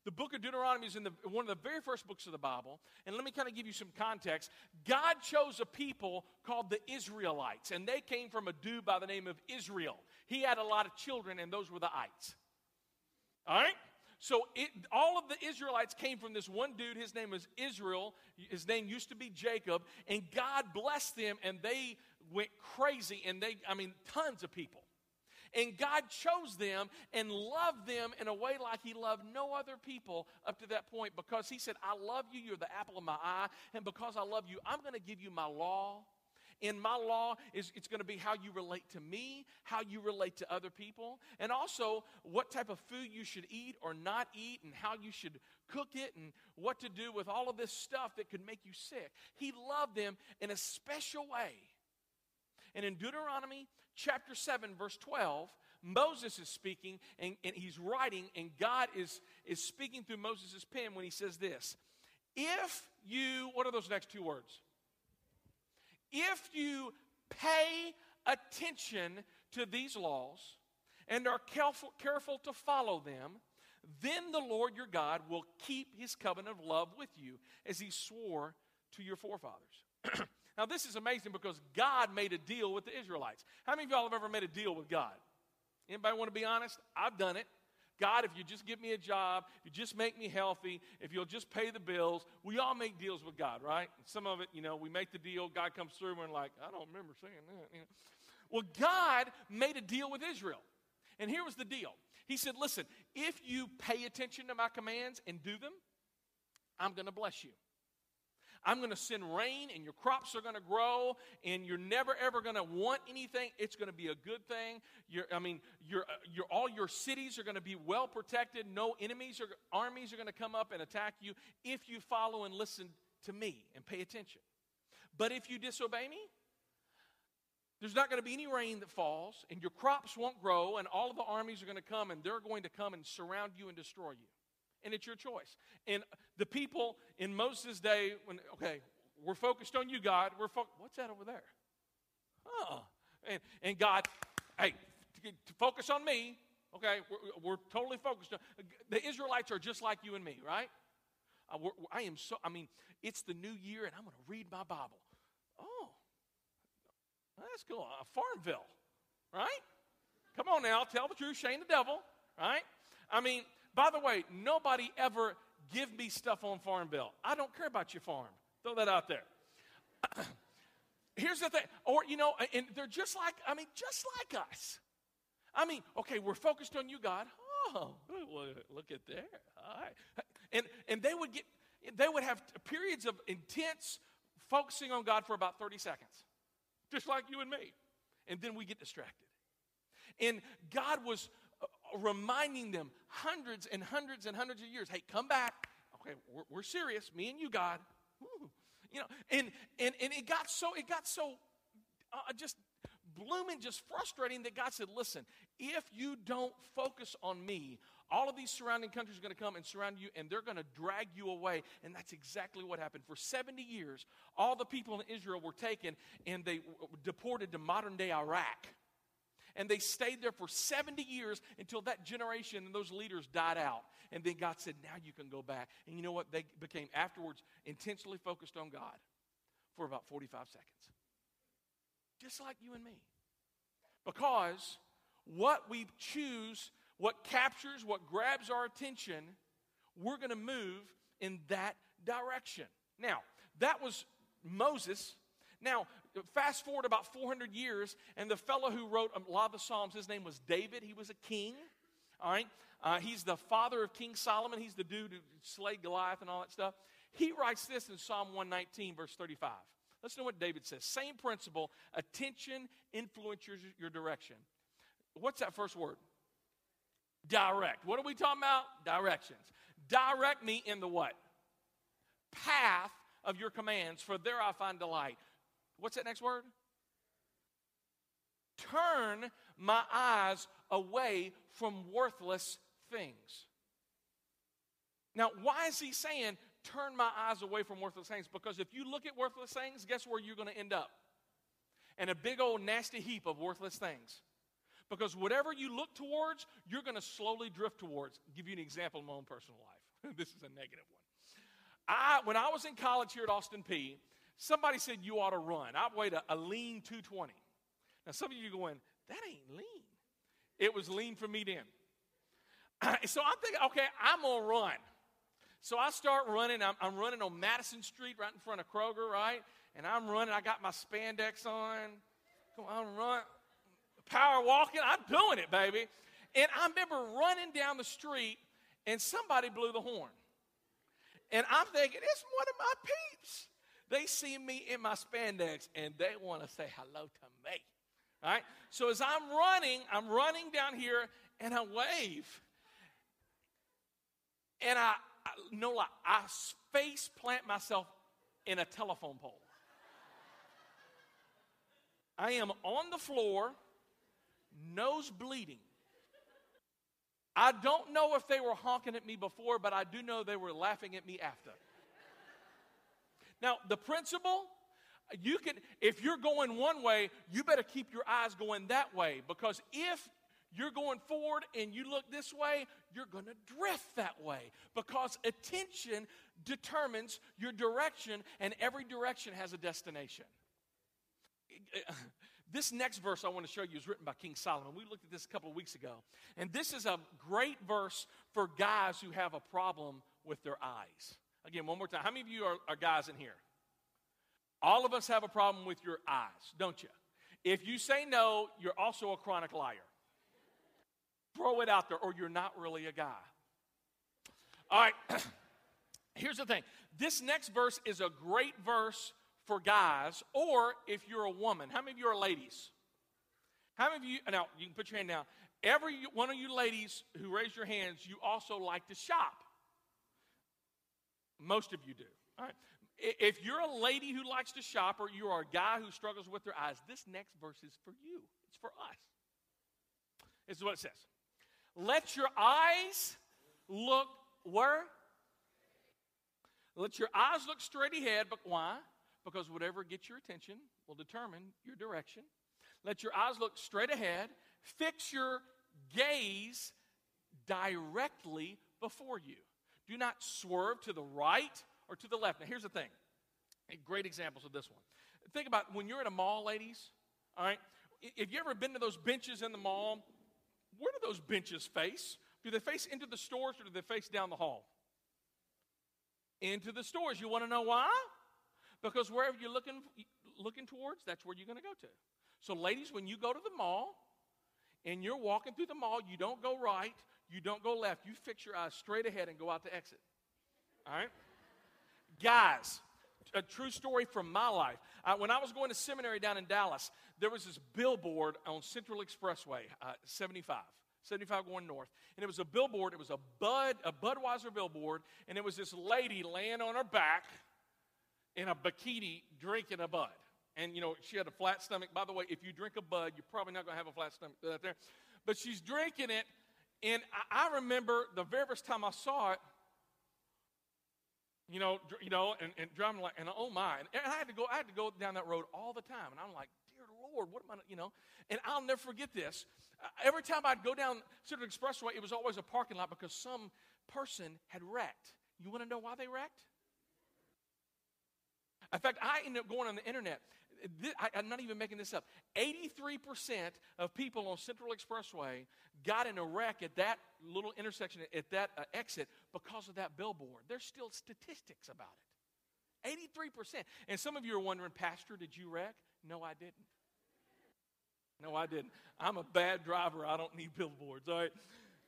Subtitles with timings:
[0.07, 2.37] The book of Deuteronomy is in the, one of the very first books of the
[2.37, 2.79] Bible.
[3.05, 4.49] And let me kind of give you some context.
[4.87, 9.05] God chose a people called the Israelites, and they came from a dude by the
[9.05, 9.97] name of Israel.
[10.27, 12.35] He had a lot of children, and those were the ites.
[13.45, 13.73] All right?
[14.21, 16.95] So it, all of the Israelites came from this one dude.
[16.95, 18.13] His name was Israel.
[18.49, 19.81] His name used to be Jacob.
[20.07, 21.97] And God blessed them, and they
[22.31, 22.47] went
[22.77, 23.23] crazy.
[23.27, 24.83] And they, I mean, tons of people.
[25.53, 29.73] And God chose them and loved them in a way like He loved no other
[29.85, 33.03] people up to that point because He said, I love you, you're the apple of
[33.03, 36.03] my eye, and because I love you, I'm going to give you my law
[36.61, 39.99] in my law is it's going to be how you relate to me, how you
[39.99, 44.27] relate to other people, and also what type of food you should eat or not
[44.33, 47.71] eat, and how you should cook it, and what to do with all of this
[47.71, 49.11] stuff that could make you sick.
[49.35, 51.53] He loved them in a special way.
[52.77, 55.49] And in Deuteronomy chapter 7, verse 12,
[55.81, 60.93] Moses is speaking and, and he's writing, and God is, is speaking through Moses' pen
[60.93, 61.75] when he says this
[62.35, 64.61] If you, what are those next two words?
[66.13, 66.93] If you
[67.29, 67.95] pay
[68.27, 70.39] attention to these laws
[71.07, 73.31] and are careful, careful to follow them,
[74.03, 77.89] then the Lord your God will keep his covenant of love with you as he
[77.89, 78.53] swore
[78.97, 80.27] to your forefathers.
[80.57, 83.45] now, this is amazing because God made a deal with the Israelites.
[83.65, 85.13] How many of y'all have ever made a deal with God?
[85.87, 86.79] Anybody want to be honest?
[86.95, 87.45] I've done it.
[87.99, 91.13] God, if you just give me a job, if you just make me healthy, if
[91.13, 93.89] you'll just pay the bills, we all make deals with God, right?
[94.05, 96.51] some of it, you know, we make the deal, God comes through, and we're like,
[96.61, 97.67] I don't remember saying that.
[97.73, 97.85] You know?
[98.51, 100.61] Well, God made a deal with Israel.
[101.19, 101.93] And here was the deal
[102.27, 102.85] He said, Listen,
[103.15, 105.71] if you pay attention to my commands and do them,
[106.79, 107.49] I'm going to bless you.
[108.65, 112.15] I'm going to send rain and your crops are going to grow and you're never
[112.23, 113.49] ever going to want anything.
[113.57, 114.81] It's going to be a good thing.
[115.09, 118.65] You're, I mean, your, uh, your, all your cities are going to be well protected.
[118.73, 122.43] No enemies or armies are going to come up and attack you if you follow
[122.45, 122.87] and listen
[123.25, 124.41] to me and pay attention.
[125.17, 126.17] But if you disobey me,
[127.79, 130.87] there's not going to be any rain that falls, and your crops won't grow, and
[130.87, 133.51] all of the armies are going to come, and they're going to come and surround
[133.55, 134.27] you and destroy you
[134.87, 135.57] and it's your choice.
[135.85, 136.01] And
[136.37, 138.79] the people in Moses' day, when okay,
[139.25, 140.31] we're focused on you, God.
[140.39, 141.43] We're fo- what's that over there?
[142.47, 142.83] Oh,
[143.29, 144.07] and, and God,
[144.57, 144.73] hey,
[145.25, 146.37] to, focus on me.
[146.73, 148.39] Okay, we're, we're, totally focused on
[148.89, 150.69] the Israelites are just like you and me, right?
[151.53, 151.57] Uh,
[151.91, 152.37] I am so.
[152.41, 152.69] I mean,
[153.03, 154.99] it's the new year, and I'm going to read my Bible.
[155.59, 155.89] Oh,
[157.37, 157.85] that's cool.
[157.99, 158.67] Uh, Farmville,
[159.33, 159.59] right?
[160.37, 161.99] Come on now, tell the truth, shame the devil,
[162.39, 162.63] right?
[163.11, 163.41] I mean,
[163.77, 165.37] by the way, nobody ever
[165.71, 167.13] give me stuff on Farmville.
[167.23, 168.25] I don't care about your farm.
[168.63, 169.21] Throw that out there.
[171.15, 174.79] Here's the thing, or you know, and they're just like, I mean, just like us.
[175.53, 177.27] I mean, okay, we're focused on you, God.
[177.75, 177.91] Oh,
[178.75, 179.23] look at there.
[179.57, 179.93] All right.
[180.51, 181.43] And and they would get
[181.95, 183.99] they would have periods of intense
[184.49, 186.25] focusing on God for about 30 seconds.
[186.91, 187.73] Just like you and me.
[188.27, 189.27] And then we get distracted.
[190.19, 190.41] And
[190.73, 191.29] God was
[191.97, 195.67] reminding them hundreds and hundreds and hundreds of years hey, come back.
[195.95, 197.79] Okay, we're, we're serious, me and you, God.
[198.23, 198.49] Ooh.
[198.91, 201.33] You know, and, and, and it got so, it got so
[202.13, 202.55] uh, just
[203.17, 205.25] blooming, just frustrating that God said, listen,
[205.59, 209.55] if you don't focus on me, all of these surrounding countries are going to come
[209.55, 211.63] and surround you and they're going to drag you away.
[211.83, 213.03] And that's exactly what happened.
[213.05, 214.05] For 70 years,
[214.37, 215.95] all the people in Israel were taken
[216.25, 216.61] and they
[217.03, 218.67] deported to modern day Iraq
[219.57, 223.81] and they stayed there for 70 years until that generation and those leaders died out.
[224.11, 225.69] And then God said, Now you can go back.
[225.87, 226.31] And you know what?
[226.31, 228.95] They became afterwards intentionally focused on God
[229.75, 230.67] for about 45 seconds.
[232.21, 233.01] Just like you and me.
[234.05, 234.77] Because
[235.25, 239.23] what we choose, what captures, what grabs our attention,
[240.01, 240.81] we're going to move
[241.19, 242.65] in that direction.
[242.99, 243.19] Now,
[243.59, 244.05] that was
[244.43, 245.15] Moses.
[245.61, 245.87] Now,
[246.33, 249.93] fast forward about 400 years, and the fellow who wrote a lot of the Psalms,
[249.93, 250.83] his name was David.
[250.83, 251.55] He was a king.
[252.21, 252.47] All right.
[252.83, 254.59] Uh, he's the father of King Solomon.
[254.59, 256.75] He's the dude who slayed Goliath and all that stuff.
[257.11, 259.49] He writes this in Psalm 119, verse 35.
[260.03, 260.83] Listen to what David says.
[260.83, 261.71] Same principle.
[261.95, 264.35] Attention influences your direction.
[265.15, 265.97] What's that first word?
[267.27, 267.85] Direct.
[267.85, 268.63] What are we talking about?
[268.85, 269.39] Directions.
[269.89, 271.13] Direct me in the what?
[272.31, 272.91] Path
[273.23, 275.17] of your commands, for there I find delight.
[275.79, 276.43] What's that next word?
[278.57, 282.57] Turn my eyes away from worthless
[282.91, 283.45] things.
[285.15, 288.27] Now, why is he saying, turn my eyes away from worthless things?
[288.31, 290.91] Because if you look at worthless things, guess where you're going to end up?
[291.97, 294.21] In a big old nasty heap of worthless things.
[294.89, 298.19] Because whatever you look towards, you're going to slowly drift towards.
[298.27, 300.15] I'll give you an example in my own personal life.
[300.17, 300.97] this is a negative one.
[301.89, 303.95] I, when I was in college here at Austin Peay,
[304.37, 305.69] Somebody said you ought to run.
[305.75, 307.33] I weighed a, a lean 220.
[308.05, 308.75] Now, some of you going,
[309.09, 309.83] that ain't lean.
[310.59, 311.63] It was lean for me then.
[313.05, 314.73] so I'm thinking, okay, I'm going to run.
[315.61, 316.61] So I start running.
[316.61, 319.41] I'm, I'm, running on Madison Street right in front of Kroger, right?
[319.75, 320.33] And I'm running.
[320.33, 321.89] I got my spandex on.
[322.55, 323.21] Come on, run.
[324.09, 324.81] Power walking.
[324.83, 325.87] I'm doing it, baby.
[326.35, 328.37] And I remember running down the street
[328.85, 330.11] and somebody blew the horn.
[331.31, 333.47] And I'm thinking, it's one of my peeps.
[333.89, 337.61] They see me in my spandex and they want to say hello to me.
[338.23, 338.43] All right?
[338.69, 341.07] So as I'm running, I'm running down here
[341.39, 342.41] and I wave.
[344.61, 344.93] And I,
[345.25, 346.21] I no lie, I
[346.73, 347.87] face plant myself
[348.45, 349.39] in a telephone pole.
[352.17, 353.51] I am on the floor,
[354.73, 355.59] nose bleeding.
[357.35, 360.35] I don't know if they were honking at me before, but I do know they
[360.35, 361.51] were laughing at me after.
[363.41, 364.43] Now, the principle,
[365.21, 369.21] you can, if you're going one way, you better keep your eyes going that way
[369.27, 370.09] because if
[370.55, 375.17] you're going forward and you look this way, you're going to drift that way because
[375.23, 376.07] attention
[376.45, 380.25] determines your direction, and every direction has a destination.
[382.51, 384.73] This next verse I want to show you is written by King Solomon.
[384.73, 385.95] We looked at this a couple of weeks ago.
[386.37, 386.97] And this is a
[387.27, 391.17] great verse for guys who have a problem with their eyes.
[391.47, 392.01] Again, one more time.
[392.03, 393.35] How many of you are, are guys in here?
[394.61, 396.89] All of us have a problem with your eyes, don't you?
[397.43, 399.75] If you say no, you're also a chronic liar.
[401.35, 403.13] Throw it out there, or you're not really a guy.
[404.69, 404.93] All right,
[406.15, 406.63] here's the thing
[406.99, 409.13] this next verse is a great verse
[409.45, 411.69] for guys, or if you're a woman.
[411.71, 412.71] How many of you are ladies?
[413.75, 415.23] How many of you, now you can put your hand down.
[415.63, 419.33] Every one of you ladies who raise your hands, you also like to shop.
[421.39, 422.03] Most of you do.
[422.37, 422.55] All right.
[422.97, 426.27] If you're a lady who likes to shop or you are a guy who struggles
[426.27, 428.21] with their eyes, this next verse is for you.
[428.47, 428.97] It's for us.
[430.47, 430.91] This is what it says.
[431.75, 433.17] Let your eyes
[433.69, 434.07] look
[434.43, 434.83] where?
[436.75, 438.77] Let your eyes look straight ahead, but why?
[439.27, 440.55] because whatever gets your attention
[440.87, 442.23] will determine your direction.
[442.85, 444.29] Let your eyes look straight ahead.
[444.61, 445.41] Fix your
[445.93, 446.71] gaze
[447.45, 449.35] directly before you.
[449.87, 452.39] Do not swerve to the right or to the left.
[452.39, 452.89] Now, here's the thing
[453.85, 454.79] great examples of this one.
[455.33, 456.89] Think about when you're at a mall, ladies,
[457.37, 457.59] all right?
[458.15, 460.05] If you ever been to those benches in the mall,
[460.79, 462.17] where do those benches face?
[462.43, 464.63] Do they face into the stores or do they face down the hall?
[466.39, 467.19] Into the stores.
[467.19, 467.89] You want to know why?
[468.81, 469.81] Because wherever you're looking,
[470.39, 471.87] looking towards, that's where you're going to go to.
[472.39, 473.95] So, ladies, when you go to the mall
[474.85, 476.93] and you're walking through the mall, you don't go right,
[477.29, 478.05] you don't go left.
[478.05, 479.99] You fix your eyes straight ahead and go out the exit.
[480.85, 481.09] All right?
[482.21, 482.79] Guys,
[483.33, 484.77] a true story from my life.
[485.03, 488.61] Uh, when I was going to seminary down in Dallas, there was this billboard on
[488.61, 490.57] Central Expressway, uh, 75.
[491.03, 491.87] 75 going north.
[492.15, 495.55] And it was a billboard, it was a Bud, a Budweiser billboard, and it was
[495.55, 497.23] this lady laying on her back
[498.35, 500.09] in a bikini drinking a bud.
[500.55, 501.89] And, you know, she had a flat stomach.
[501.93, 503.91] By the way, if you drink a bud, you're probably not going to have a
[503.91, 504.75] flat stomach out there.
[505.25, 506.25] But she's drinking it.
[506.83, 509.39] And I, remember the very first time I saw it,
[511.49, 514.33] you know, you know, and, and driving like, and oh my, and, I had to
[514.33, 516.85] go, I had to go down that road all the time, and I'm like, dear
[517.13, 517.91] Lord, what am I, you know?
[518.29, 519.45] And I'll never forget this.
[519.83, 523.13] Uh, every time I'd go down Central Expressway, it was always a parking lot because
[523.13, 523.49] some
[523.91, 525.13] person had wrecked.
[525.43, 526.43] You want to know why they wrecked?
[528.73, 530.19] In fact, I ended up going on the internet.
[530.99, 532.05] I, am not even making this up.
[532.35, 533.37] 83%
[533.79, 535.45] of people on Central Expressway
[535.85, 539.97] got in a wreck at that little intersection, at that uh, exit, because of that
[539.97, 540.43] billboard.
[540.47, 541.87] There's still statistics about
[542.85, 542.99] it.
[543.09, 543.61] 83%.
[543.87, 545.75] And some of you are wondering, Pastor, did you wreck?
[546.07, 546.53] No, I didn't.
[548.21, 548.71] No, I didn't.
[548.99, 550.05] I'm a bad driver.
[550.05, 551.07] I don't need billboards.
[551.07, 551.31] All right.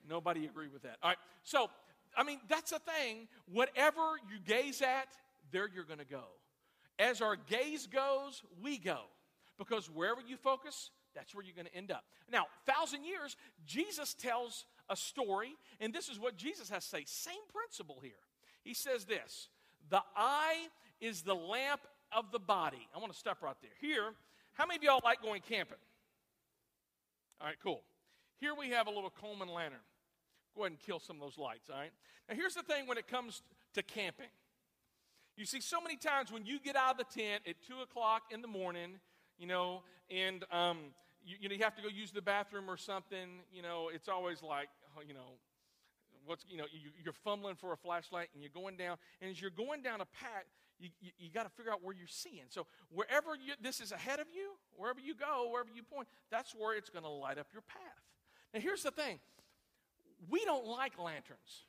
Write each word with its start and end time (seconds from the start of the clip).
Nobody 0.08 0.46
agree 0.46 0.68
with 0.68 0.84
that. 0.84 0.98
All 1.02 1.10
right. 1.10 1.18
So, 1.44 1.70
I 2.16 2.24
mean, 2.24 2.40
that's 2.48 2.72
the 2.72 2.80
thing. 2.80 3.28
Whatever 3.52 4.02
you 4.30 4.40
gaze 4.46 4.82
at, 4.82 5.08
there 5.52 5.68
you're 5.74 5.84
going 5.84 6.00
to 6.00 6.06
go. 6.06 6.24
As 7.00 7.22
our 7.22 7.38
gaze 7.38 7.88
goes, 7.88 8.44
we 8.62 8.78
go. 8.78 9.00
Because 9.58 9.90
wherever 9.90 10.22
you 10.22 10.38
focus, 10.38 10.92
that's 11.16 11.34
where 11.34 11.44
you're 11.44 11.56
going 11.56 11.68
to 11.68 11.76
end 11.76 11.92
up. 11.92 12.04
Now, 12.32 12.48
thousand 12.66 13.06
years, 13.06 13.38
Jesus 13.66 14.14
tells 14.14 14.66
a 14.90 14.96
story, 14.96 15.56
and 15.80 15.94
this 15.94 16.10
is 16.10 16.20
what 16.20 16.38
Jesus 16.38 16.70
has 16.70 16.84
to 16.84 16.90
say. 16.90 17.04
Same 17.06 17.42
principle 17.54 18.00
here. 18.02 18.12
He 18.64 18.74
says 18.74 19.06
this 19.06 19.48
The 19.90 20.02
eye 20.16 20.68
is 21.00 21.22
the 21.22 21.34
lamp 21.34 21.82
of 22.12 22.32
the 22.32 22.40
body. 22.40 22.88
I 22.96 23.00
want 23.00 23.14
to 23.14 23.18
stop 23.18 23.42
right 23.42 23.56
there. 23.62 23.72
Here, 23.80 24.14
how 24.54 24.66
many 24.66 24.78
of 24.78 24.84
y'all 24.84 25.02
like 25.04 25.22
going 25.22 25.42
camping? 25.48 25.78
All 27.40 27.48
right, 27.48 27.58
cool. 27.64 27.82
Here 28.40 28.54
we 28.54 28.70
have 28.70 28.88
a 28.88 28.92
little 28.92 29.10
Coleman 29.10 29.50
lantern. 29.50 29.80
Go 30.56 30.64
ahead 30.64 30.72
and 30.72 30.80
kill 30.80 31.00
some 31.00 31.18
of 31.18 31.22
those 31.22 31.38
lights, 31.38 31.70
all 31.70 31.80
right? 31.80 31.92
Now, 32.28 32.36
here's 32.36 32.56
the 32.56 32.64
thing 32.64 32.88
when 32.88 32.98
it 32.98 33.08
comes 33.08 33.42
to 33.74 33.84
camping 33.84 34.28
you 35.39 35.45
see, 35.45 35.62
so 35.62 35.80
many 35.80 35.95
times 35.95 36.32
when 36.32 36.45
you 36.45 36.60
get 36.60 36.75
out 36.75 36.91
of 36.91 36.97
the 36.97 37.19
tent 37.19 37.43
at 37.47 37.56
2 37.65 37.82
o'clock 37.82 38.23
in 38.30 38.41
the 38.41 38.47
morning, 38.47 38.99
you 39.38 39.47
know, 39.47 39.84
and 40.12 40.43
um, 40.52 40.78
you, 41.23 41.38
you, 41.39 41.49
know, 41.49 41.56
you 41.56 41.63
have 41.63 41.75
to 41.78 41.82
go 41.82 41.88
use 41.88 42.12
the 42.12 42.21
bathroom 42.21 42.69
or 42.69 42.75
something, 42.75 43.39
you 43.52 43.62
know, 43.62 43.89
it's 43.93 44.10
always 44.10 44.43
like, 44.43 44.67
oh, 44.97 45.02
you 45.08 45.13
know, 45.13 45.38
what's, 46.25 46.43
you 46.49 46.58
know, 46.58 46.65
you, 46.71 46.89
you're 47.02 47.13
fumbling 47.13 47.56
for 47.56 47.71
a 47.71 47.78
flashlight 47.78 48.28
and 48.34 48.43
you're 48.43 48.52
going 48.54 48.75
down. 48.75 48.97
And 49.21 49.32
as 49.32 49.41
you're 49.41 49.49
going 49.49 49.82
down 49.82 50.02
a 50.02 50.06
path, 50.06 50.43
you, 50.78 50.89
you, 50.99 51.12
you 51.17 51.30
got 51.32 51.43
to 51.43 51.49
figure 51.49 51.71
out 51.71 51.84
where 51.84 51.95
you're 51.95 52.08
seeing. 52.08 52.45
So 52.49 52.67
wherever 52.91 53.34
you, 53.34 53.54
this 53.62 53.80
is 53.80 53.93
ahead 53.93 54.19
of 54.19 54.28
you, 54.34 54.52
wherever 54.75 54.99
you 54.99 55.15
go, 55.15 55.49
wherever 55.52 55.69
you 55.73 55.84
point, 55.84 56.10
that's 56.30 56.54
where 56.54 56.75
it's 56.78 56.89
going 56.89 57.04
to 57.04 57.10
light 57.10 57.38
up 57.38 57.47
your 57.54 57.62
path. 57.62 57.80
Now, 58.54 58.60
here's 58.60 58.84
the 58.84 58.91
thing 58.91 59.19
we 60.30 60.43
don't 60.43 60.65
like 60.65 60.99
lanterns. 60.99 61.63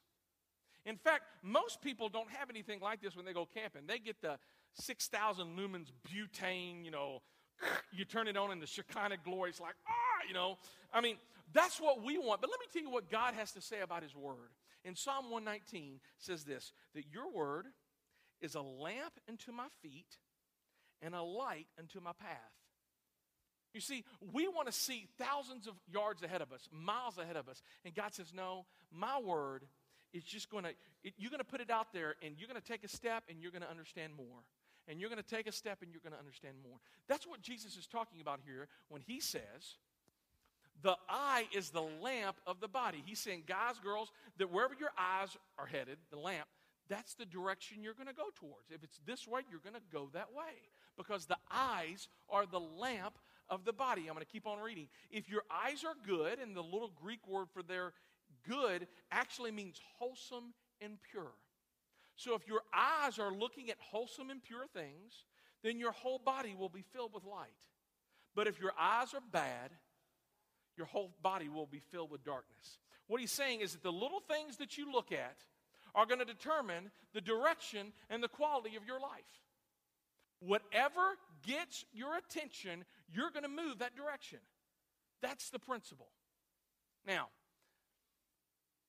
In 0.87 0.97
fact, 0.97 1.25
most 1.43 1.83
people 1.83 2.09
don't 2.09 2.31
have 2.31 2.49
anything 2.51 2.81
like 2.81 3.03
this 3.03 3.15
when 3.15 3.25
they 3.25 3.33
go 3.33 3.47
camping. 3.47 3.83
They 3.87 3.99
get 3.99 4.21
the 4.23 4.39
6,000 4.75 5.59
lumens 5.59 5.91
butane, 6.09 6.85
you 6.85 6.91
know, 6.91 7.23
you 7.93 8.05
turn 8.05 8.29
it 8.29 8.37
on 8.37 8.51
and 8.51 8.63
the 8.63 8.67
Shekinah 8.67 9.19
glory. 9.25 9.51
It's 9.51 9.61
like, 9.61 9.75
ah, 9.87 10.27
you 10.27 10.35
know. 10.35 10.57
I 10.93 11.01
mean, 11.01 11.17
that's 11.53 11.81
what 11.81 12.03
we 12.03 12.19
want. 12.19 12.41
But 12.41 12.51
let 12.51 12.61
me 12.61 12.67
tell 12.73 12.83
you 12.83 12.91
what 12.91 13.11
God 13.11 13.35
has 13.35 13.53
to 13.53 13.61
say 13.61 13.81
about 13.81 14.03
His 14.03 14.15
Word. 14.15 14.51
In 14.85 14.97
Psalm 14.97 15.31
119 15.31 16.01
says 16.19 16.45
this 16.45 16.73
that 16.95 17.05
your 17.13 17.31
Word 17.31 17.67
is 18.41 18.55
a 18.55 18.63
lamp 18.63 19.13
unto 19.29 19.53
my 19.53 19.67
feet 19.83 20.17
and 21.03 21.15
a 21.15 21.23
light 21.23 21.67
unto 21.79 22.01
my 22.01 22.13
path. 22.13 22.39
You 23.75 23.81
see, 23.81 24.05
we 24.33 24.49
want 24.49 24.67
to 24.67 24.73
see 24.73 25.07
thousands 25.19 25.69
of 25.69 25.75
yards 25.93 26.23
ahead 26.23 26.43
of 26.43 26.53
us, 26.53 26.69
miles 26.73 27.19
ahead 27.19 27.37
of 27.37 27.49
us. 27.49 27.63
And 27.85 27.95
God 27.95 28.15
says, 28.15 28.33
No, 28.35 28.67
my 28.91 29.21
word 29.21 29.65
is 30.13 30.25
just 30.25 30.51
going 30.51 30.65
to, 30.65 30.71
you're 31.17 31.31
going 31.31 31.39
to 31.39 31.45
put 31.45 31.61
it 31.61 31.71
out 31.71 31.93
there 31.93 32.17
and 32.23 32.35
you're 32.39 32.49
going 32.49 32.61
to 32.61 32.67
take 32.67 32.85
a 32.85 32.89
step 32.89 33.25
and 33.29 33.41
you're 33.41 33.53
going 33.53 33.63
to 33.63 33.71
understand 33.71 34.13
more. 34.17 34.45
And 34.89 35.01
you're 35.01 35.11
going 35.11 35.23
to 35.23 35.29
take 35.29 35.47
a 35.47 35.53
step 35.53 35.83
and 35.83 35.93
you're 35.93 36.01
going 36.03 36.15
to 36.15 36.19
understand 36.19 36.57
more. 36.63 36.79
That's 37.07 37.27
what 37.27 37.43
Jesus 37.43 37.77
is 37.77 37.87
talking 37.87 38.21
about 38.21 38.41
here 38.45 38.67
when 38.89 39.03
he 39.03 39.21
says, 39.21 39.77
the 40.83 40.97
eye 41.09 41.45
is 41.55 41.71
the 41.71 41.85
lamp 42.03 42.37
of 42.47 42.61
the 42.61 42.69
body. 42.69 43.03
He's 43.05 43.19
saying, 43.19 43.45
guys, 43.47 43.79
girls, 43.83 44.11
that 44.39 44.51
wherever 44.51 44.75
your 44.79 44.91
eyes 44.99 45.37
are 45.59 45.67
headed, 45.67 45.99
the 46.11 46.19
lamp, 46.19 46.49
that's 46.89 47.15
the 47.15 47.27
direction 47.27 47.83
you're 47.83 47.95
going 47.95 48.09
to 48.09 48.15
go 48.15 48.31
towards. 48.35 48.71
If 48.71 48.83
it's 48.83 48.99
this 49.07 49.29
way, 49.29 49.43
you're 49.51 49.61
going 49.61 49.75
to 49.77 49.83
go 49.93 50.09
that 50.13 50.29
way 50.35 50.55
because 50.97 51.27
the 51.27 51.37
eyes 51.53 52.09
are 52.29 52.47
the 52.47 52.59
lamp 52.59 53.15
of 53.49 53.65
the 53.65 53.73
body. 53.73 54.03
I'm 54.03 54.15
going 54.15 54.25
to 54.25 54.33
keep 54.33 54.47
on 54.47 54.59
reading. 54.59 54.89
If 55.11 55.29
your 55.29 55.43
eyes 55.51 55.85
are 55.85 55.95
good, 56.07 56.39
and 56.39 56.57
the 56.57 56.63
little 56.63 56.93
Greek 57.01 57.29
word 57.29 57.49
for 57.53 57.63
their 57.63 57.93
good 58.49 58.87
actually 59.11 59.51
means 59.51 59.81
wholesome 59.99 60.55
and 60.81 60.99
pure. 61.11 61.33
So 62.17 62.35
if 62.35 62.47
your 62.47 62.63
eyes 62.75 63.19
are 63.19 63.33
looking 63.33 63.71
at 63.71 63.77
wholesome 63.79 64.31
and 64.31 64.43
pure 64.43 64.67
things, 64.75 65.25
then 65.63 65.79
your 65.79 65.93
whole 65.93 66.19
body 66.19 66.55
will 66.59 66.69
be 66.69 66.85
filled 66.93 67.13
with 67.15 67.25
light. 67.25 67.49
But 68.35 68.47
if 68.47 68.61
your 68.61 68.73
eyes 68.79 69.15
are 69.15 69.23
bad, 69.33 69.71
your 70.77 70.87
whole 70.87 71.15
body 71.23 71.49
will 71.49 71.67
be 71.67 71.81
filled 71.91 72.11
with 72.11 72.25
darkness. 72.25 72.79
What 73.07 73.21
he's 73.21 73.33
saying 73.33 73.61
is 73.61 73.73
that 73.73 73.83
the 73.83 73.93
little 73.93 74.21
things 74.21 74.57
that 74.59 74.79
you 74.79 74.93
look 74.93 75.13
at 75.13 75.37
are 75.95 76.07
going 76.07 76.21
to 76.21 76.25
determine 76.25 76.91
the 77.13 77.21
direction 77.21 77.93
and 78.09 78.23
the 78.23 78.29
quality 78.29 78.77
of 78.77 78.87
your 78.87 79.01
life. 79.01 79.43
Whatever 80.41 81.17
gets 81.47 81.85
your 81.93 82.17
attention, 82.17 82.85
you're 83.13 83.31
going 83.31 83.43
to 83.43 83.49
move 83.49 83.79
that 83.79 83.97
direction. 83.97 84.39
That's 85.23 85.51
the 85.51 85.59
principle. 85.59 86.09
Now, 87.07 87.29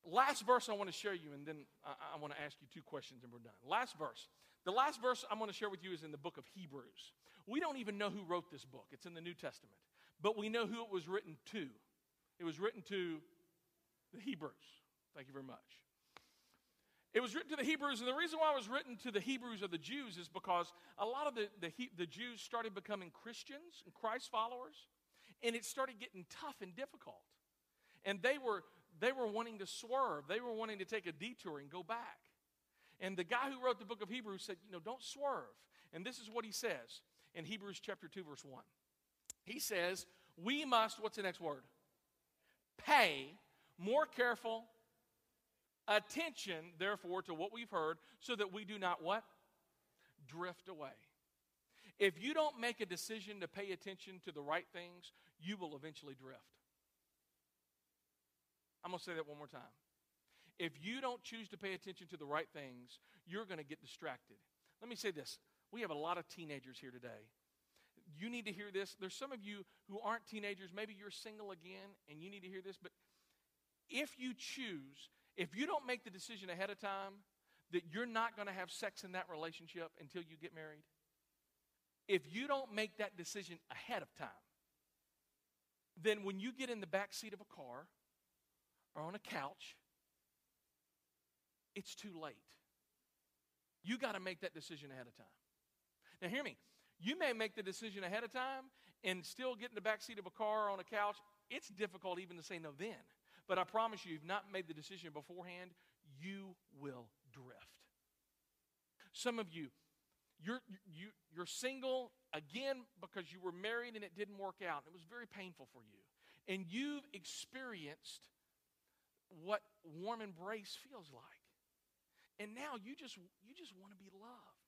last 0.04 0.46
verse 0.46 0.68
I 0.68 0.74
want 0.74 0.90
to 0.90 0.96
share 0.96 1.14
you, 1.14 1.32
and 1.34 1.46
then 1.46 1.56
I, 1.84 2.16
I 2.16 2.18
want 2.20 2.34
to 2.34 2.40
ask 2.40 2.56
you 2.60 2.66
two 2.72 2.82
questions 2.82 3.22
and 3.22 3.32
we're 3.32 3.38
done. 3.38 3.52
Last 3.68 3.98
verse. 3.98 4.28
The 4.64 4.70
last 4.72 5.00
verse 5.02 5.24
I'm 5.30 5.38
going 5.38 5.50
to 5.50 5.56
share 5.56 5.70
with 5.70 5.82
you 5.82 5.92
is 5.92 6.04
in 6.04 6.12
the 6.12 6.18
book 6.18 6.36
of 6.38 6.44
Hebrews. 6.54 7.12
We 7.46 7.60
don't 7.60 7.78
even 7.78 7.98
know 7.98 8.10
who 8.10 8.22
wrote 8.26 8.50
this 8.50 8.64
book, 8.64 8.86
it's 8.92 9.06
in 9.06 9.14
the 9.14 9.20
New 9.20 9.34
Testament. 9.34 9.78
But 10.20 10.38
we 10.38 10.48
know 10.48 10.66
who 10.66 10.82
it 10.82 10.92
was 10.92 11.08
written 11.08 11.36
to. 11.52 11.66
It 12.38 12.44
was 12.44 12.60
written 12.60 12.82
to 12.88 13.18
the 14.14 14.20
Hebrews. 14.20 14.52
Thank 15.14 15.26
you 15.26 15.32
very 15.32 15.44
much. 15.44 15.82
It 17.14 17.20
was 17.20 17.34
written 17.34 17.50
to 17.50 17.56
the 17.56 17.64
Hebrews, 17.64 18.00
and 18.00 18.08
the 18.08 18.14
reason 18.14 18.38
why 18.38 18.52
it 18.52 18.56
was 18.56 18.70
written 18.70 18.96
to 19.04 19.10
the 19.10 19.20
Hebrews 19.20 19.62
or 19.62 19.68
the 19.68 19.76
Jews 19.76 20.16
is 20.16 20.28
because 20.28 20.72
a 20.96 21.04
lot 21.04 21.26
of 21.26 21.34
the, 21.34 21.48
the, 21.60 21.70
the 21.98 22.06
Jews 22.06 22.40
started 22.40 22.74
becoming 22.74 23.10
Christians 23.10 23.82
and 23.84 23.92
Christ 23.92 24.30
followers, 24.30 24.86
and 25.42 25.54
it 25.54 25.66
started 25.66 26.00
getting 26.00 26.24
tough 26.30 26.56
and 26.62 26.74
difficult. 26.74 27.20
And 28.06 28.22
they 28.22 28.38
were, 28.38 28.64
they 29.02 29.12
were 29.12 29.26
wanting 29.26 29.58
to 29.58 29.66
swerve, 29.66 30.24
they 30.28 30.40
were 30.40 30.54
wanting 30.54 30.78
to 30.78 30.86
take 30.86 31.06
a 31.06 31.12
detour 31.12 31.58
and 31.58 31.68
go 31.68 31.82
back. 31.82 32.18
And 33.00 33.16
the 33.16 33.24
guy 33.24 33.50
who 33.50 33.62
wrote 33.62 33.78
the 33.78 33.84
book 33.84 34.02
of 34.02 34.08
Hebrews 34.08 34.42
said, 34.42 34.56
You 34.64 34.72
know, 34.72 34.80
don't 34.82 35.02
swerve. 35.02 35.52
And 35.92 36.06
this 36.06 36.18
is 36.18 36.30
what 36.32 36.46
he 36.46 36.52
says 36.52 37.02
in 37.34 37.44
Hebrews 37.44 37.80
chapter 37.80 38.08
2, 38.08 38.24
verse 38.24 38.44
1. 38.44 38.62
He 39.44 39.58
says, 39.58 40.06
We 40.42 40.64
must, 40.64 41.02
what's 41.02 41.16
the 41.16 41.22
next 41.22 41.40
word? 41.40 41.64
Pay 42.86 43.34
more 43.78 44.06
careful 44.06 44.64
Attention, 45.88 46.72
therefore, 46.78 47.22
to 47.22 47.34
what 47.34 47.52
we've 47.52 47.70
heard, 47.70 47.98
so 48.20 48.36
that 48.36 48.52
we 48.52 48.64
do 48.64 48.78
not 48.78 49.02
what? 49.02 49.24
Drift 50.28 50.68
away. 50.68 50.92
If 51.98 52.22
you 52.22 52.34
don't 52.34 52.60
make 52.60 52.80
a 52.80 52.86
decision 52.86 53.40
to 53.40 53.48
pay 53.48 53.72
attention 53.72 54.20
to 54.24 54.32
the 54.32 54.40
right 54.40 54.66
things, 54.72 55.12
you 55.40 55.56
will 55.56 55.74
eventually 55.74 56.14
drift. 56.14 56.40
I'm 58.84 58.90
going 58.90 58.98
to 58.98 59.04
say 59.04 59.14
that 59.14 59.28
one 59.28 59.38
more 59.38 59.46
time. 59.46 59.72
If 60.58 60.72
you 60.82 61.00
don't 61.00 61.22
choose 61.22 61.48
to 61.48 61.56
pay 61.56 61.74
attention 61.74 62.06
to 62.08 62.16
the 62.16 62.24
right 62.24 62.48
things, 62.52 62.98
you're 63.26 63.46
going 63.46 63.58
to 63.58 63.64
get 63.64 63.80
distracted. 63.80 64.36
Let 64.80 64.88
me 64.88 64.96
say 64.96 65.10
this 65.10 65.38
we 65.72 65.80
have 65.80 65.90
a 65.90 65.94
lot 65.94 66.18
of 66.18 66.28
teenagers 66.28 66.78
here 66.78 66.90
today. 66.90 67.30
You 68.18 68.28
need 68.28 68.46
to 68.46 68.52
hear 68.52 68.66
this. 68.72 68.96
There's 69.00 69.14
some 69.14 69.32
of 69.32 69.42
you 69.42 69.64
who 69.88 69.98
aren't 70.00 70.26
teenagers. 70.26 70.70
Maybe 70.74 70.94
you're 70.98 71.10
single 71.10 71.50
again 71.50 71.96
and 72.10 72.20
you 72.20 72.30
need 72.30 72.42
to 72.42 72.48
hear 72.48 72.60
this. 72.60 72.76
But 72.80 72.92
if 73.88 74.18
you 74.18 74.34
choose 74.36 75.08
if 75.36 75.56
you 75.56 75.66
don't 75.66 75.86
make 75.86 76.04
the 76.04 76.10
decision 76.10 76.50
ahead 76.50 76.70
of 76.70 76.78
time 76.78 77.24
that 77.72 77.84
you're 77.90 78.06
not 78.06 78.36
going 78.36 78.48
to 78.48 78.54
have 78.54 78.70
sex 78.70 79.02
in 79.02 79.12
that 79.12 79.24
relationship 79.30 79.90
until 80.00 80.22
you 80.22 80.36
get 80.40 80.54
married, 80.54 80.82
if 82.06 82.22
you 82.30 82.46
don't 82.46 82.72
make 82.74 82.98
that 82.98 83.16
decision 83.16 83.58
ahead 83.70 84.02
of 84.02 84.14
time, 84.14 84.28
then 86.00 86.24
when 86.24 86.38
you 86.38 86.52
get 86.52 86.68
in 86.68 86.80
the 86.80 86.86
back 86.86 87.14
seat 87.14 87.32
of 87.32 87.40
a 87.40 87.56
car 87.56 87.86
or 88.94 89.02
on 89.02 89.14
a 89.14 89.18
couch, 89.18 89.76
it's 91.74 91.94
too 91.94 92.12
late. 92.20 92.34
You 93.82 93.98
got 93.98 94.12
to 94.12 94.20
make 94.20 94.40
that 94.40 94.54
decision 94.54 94.90
ahead 94.90 95.06
of 95.06 95.16
time. 95.16 95.26
Now, 96.20 96.28
hear 96.28 96.42
me. 96.42 96.56
You 97.00 97.18
may 97.18 97.32
make 97.32 97.56
the 97.56 97.62
decision 97.62 98.04
ahead 98.04 98.22
of 98.22 98.32
time 98.32 98.70
and 99.02 99.24
still 99.24 99.56
get 99.56 99.70
in 99.70 99.74
the 99.74 99.80
back 99.80 100.02
seat 100.02 100.18
of 100.18 100.26
a 100.26 100.30
car 100.30 100.68
or 100.68 100.70
on 100.70 100.78
a 100.78 100.84
couch. 100.84 101.16
It's 101.50 101.68
difficult 101.68 102.20
even 102.20 102.36
to 102.36 102.42
say 102.42 102.58
no 102.58 102.70
then. 102.78 102.94
But 103.48 103.58
I 103.58 103.64
promise 103.64 104.04
you, 104.04 104.14
if 104.14 104.20
you've 104.20 104.28
not 104.28 104.44
made 104.52 104.68
the 104.68 104.74
decision 104.74 105.10
beforehand, 105.12 105.70
you 106.20 106.54
will 106.80 107.08
drift. 107.32 107.66
Some 109.12 109.38
of 109.38 109.46
you, 109.50 109.68
you're, 110.40 110.60
you, 110.86 111.08
you're 111.34 111.46
single 111.46 112.12
again 112.32 112.84
because 113.00 113.32
you 113.32 113.40
were 113.42 113.52
married 113.52 113.94
and 113.94 114.04
it 114.04 114.14
didn't 114.16 114.38
work 114.38 114.62
out. 114.66 114.84
It 114.86 114.92
was 114.92 115.02
very 115.08 115.26
painful 115.26 115.68
for 115.72 115.82
you. 115.84 115.98
And 116.52 116.64
you've 116.68 117.04
experienced 117.12 118.28
what 119.44 119.62
warm 119.84 120.20
embrace 120.20 120.76
feels 120.88 121.08
like. 121.12 121.42
And 122.40 122.54
now 122.54 122.80
you 122.82 122.94
just, 122.94 123.16
you 123.16 123.54
just 123.56 123.72
want 123.78 123.92
to 123.92 123.98
be 123.98 124.10
loved. 124.12 124.62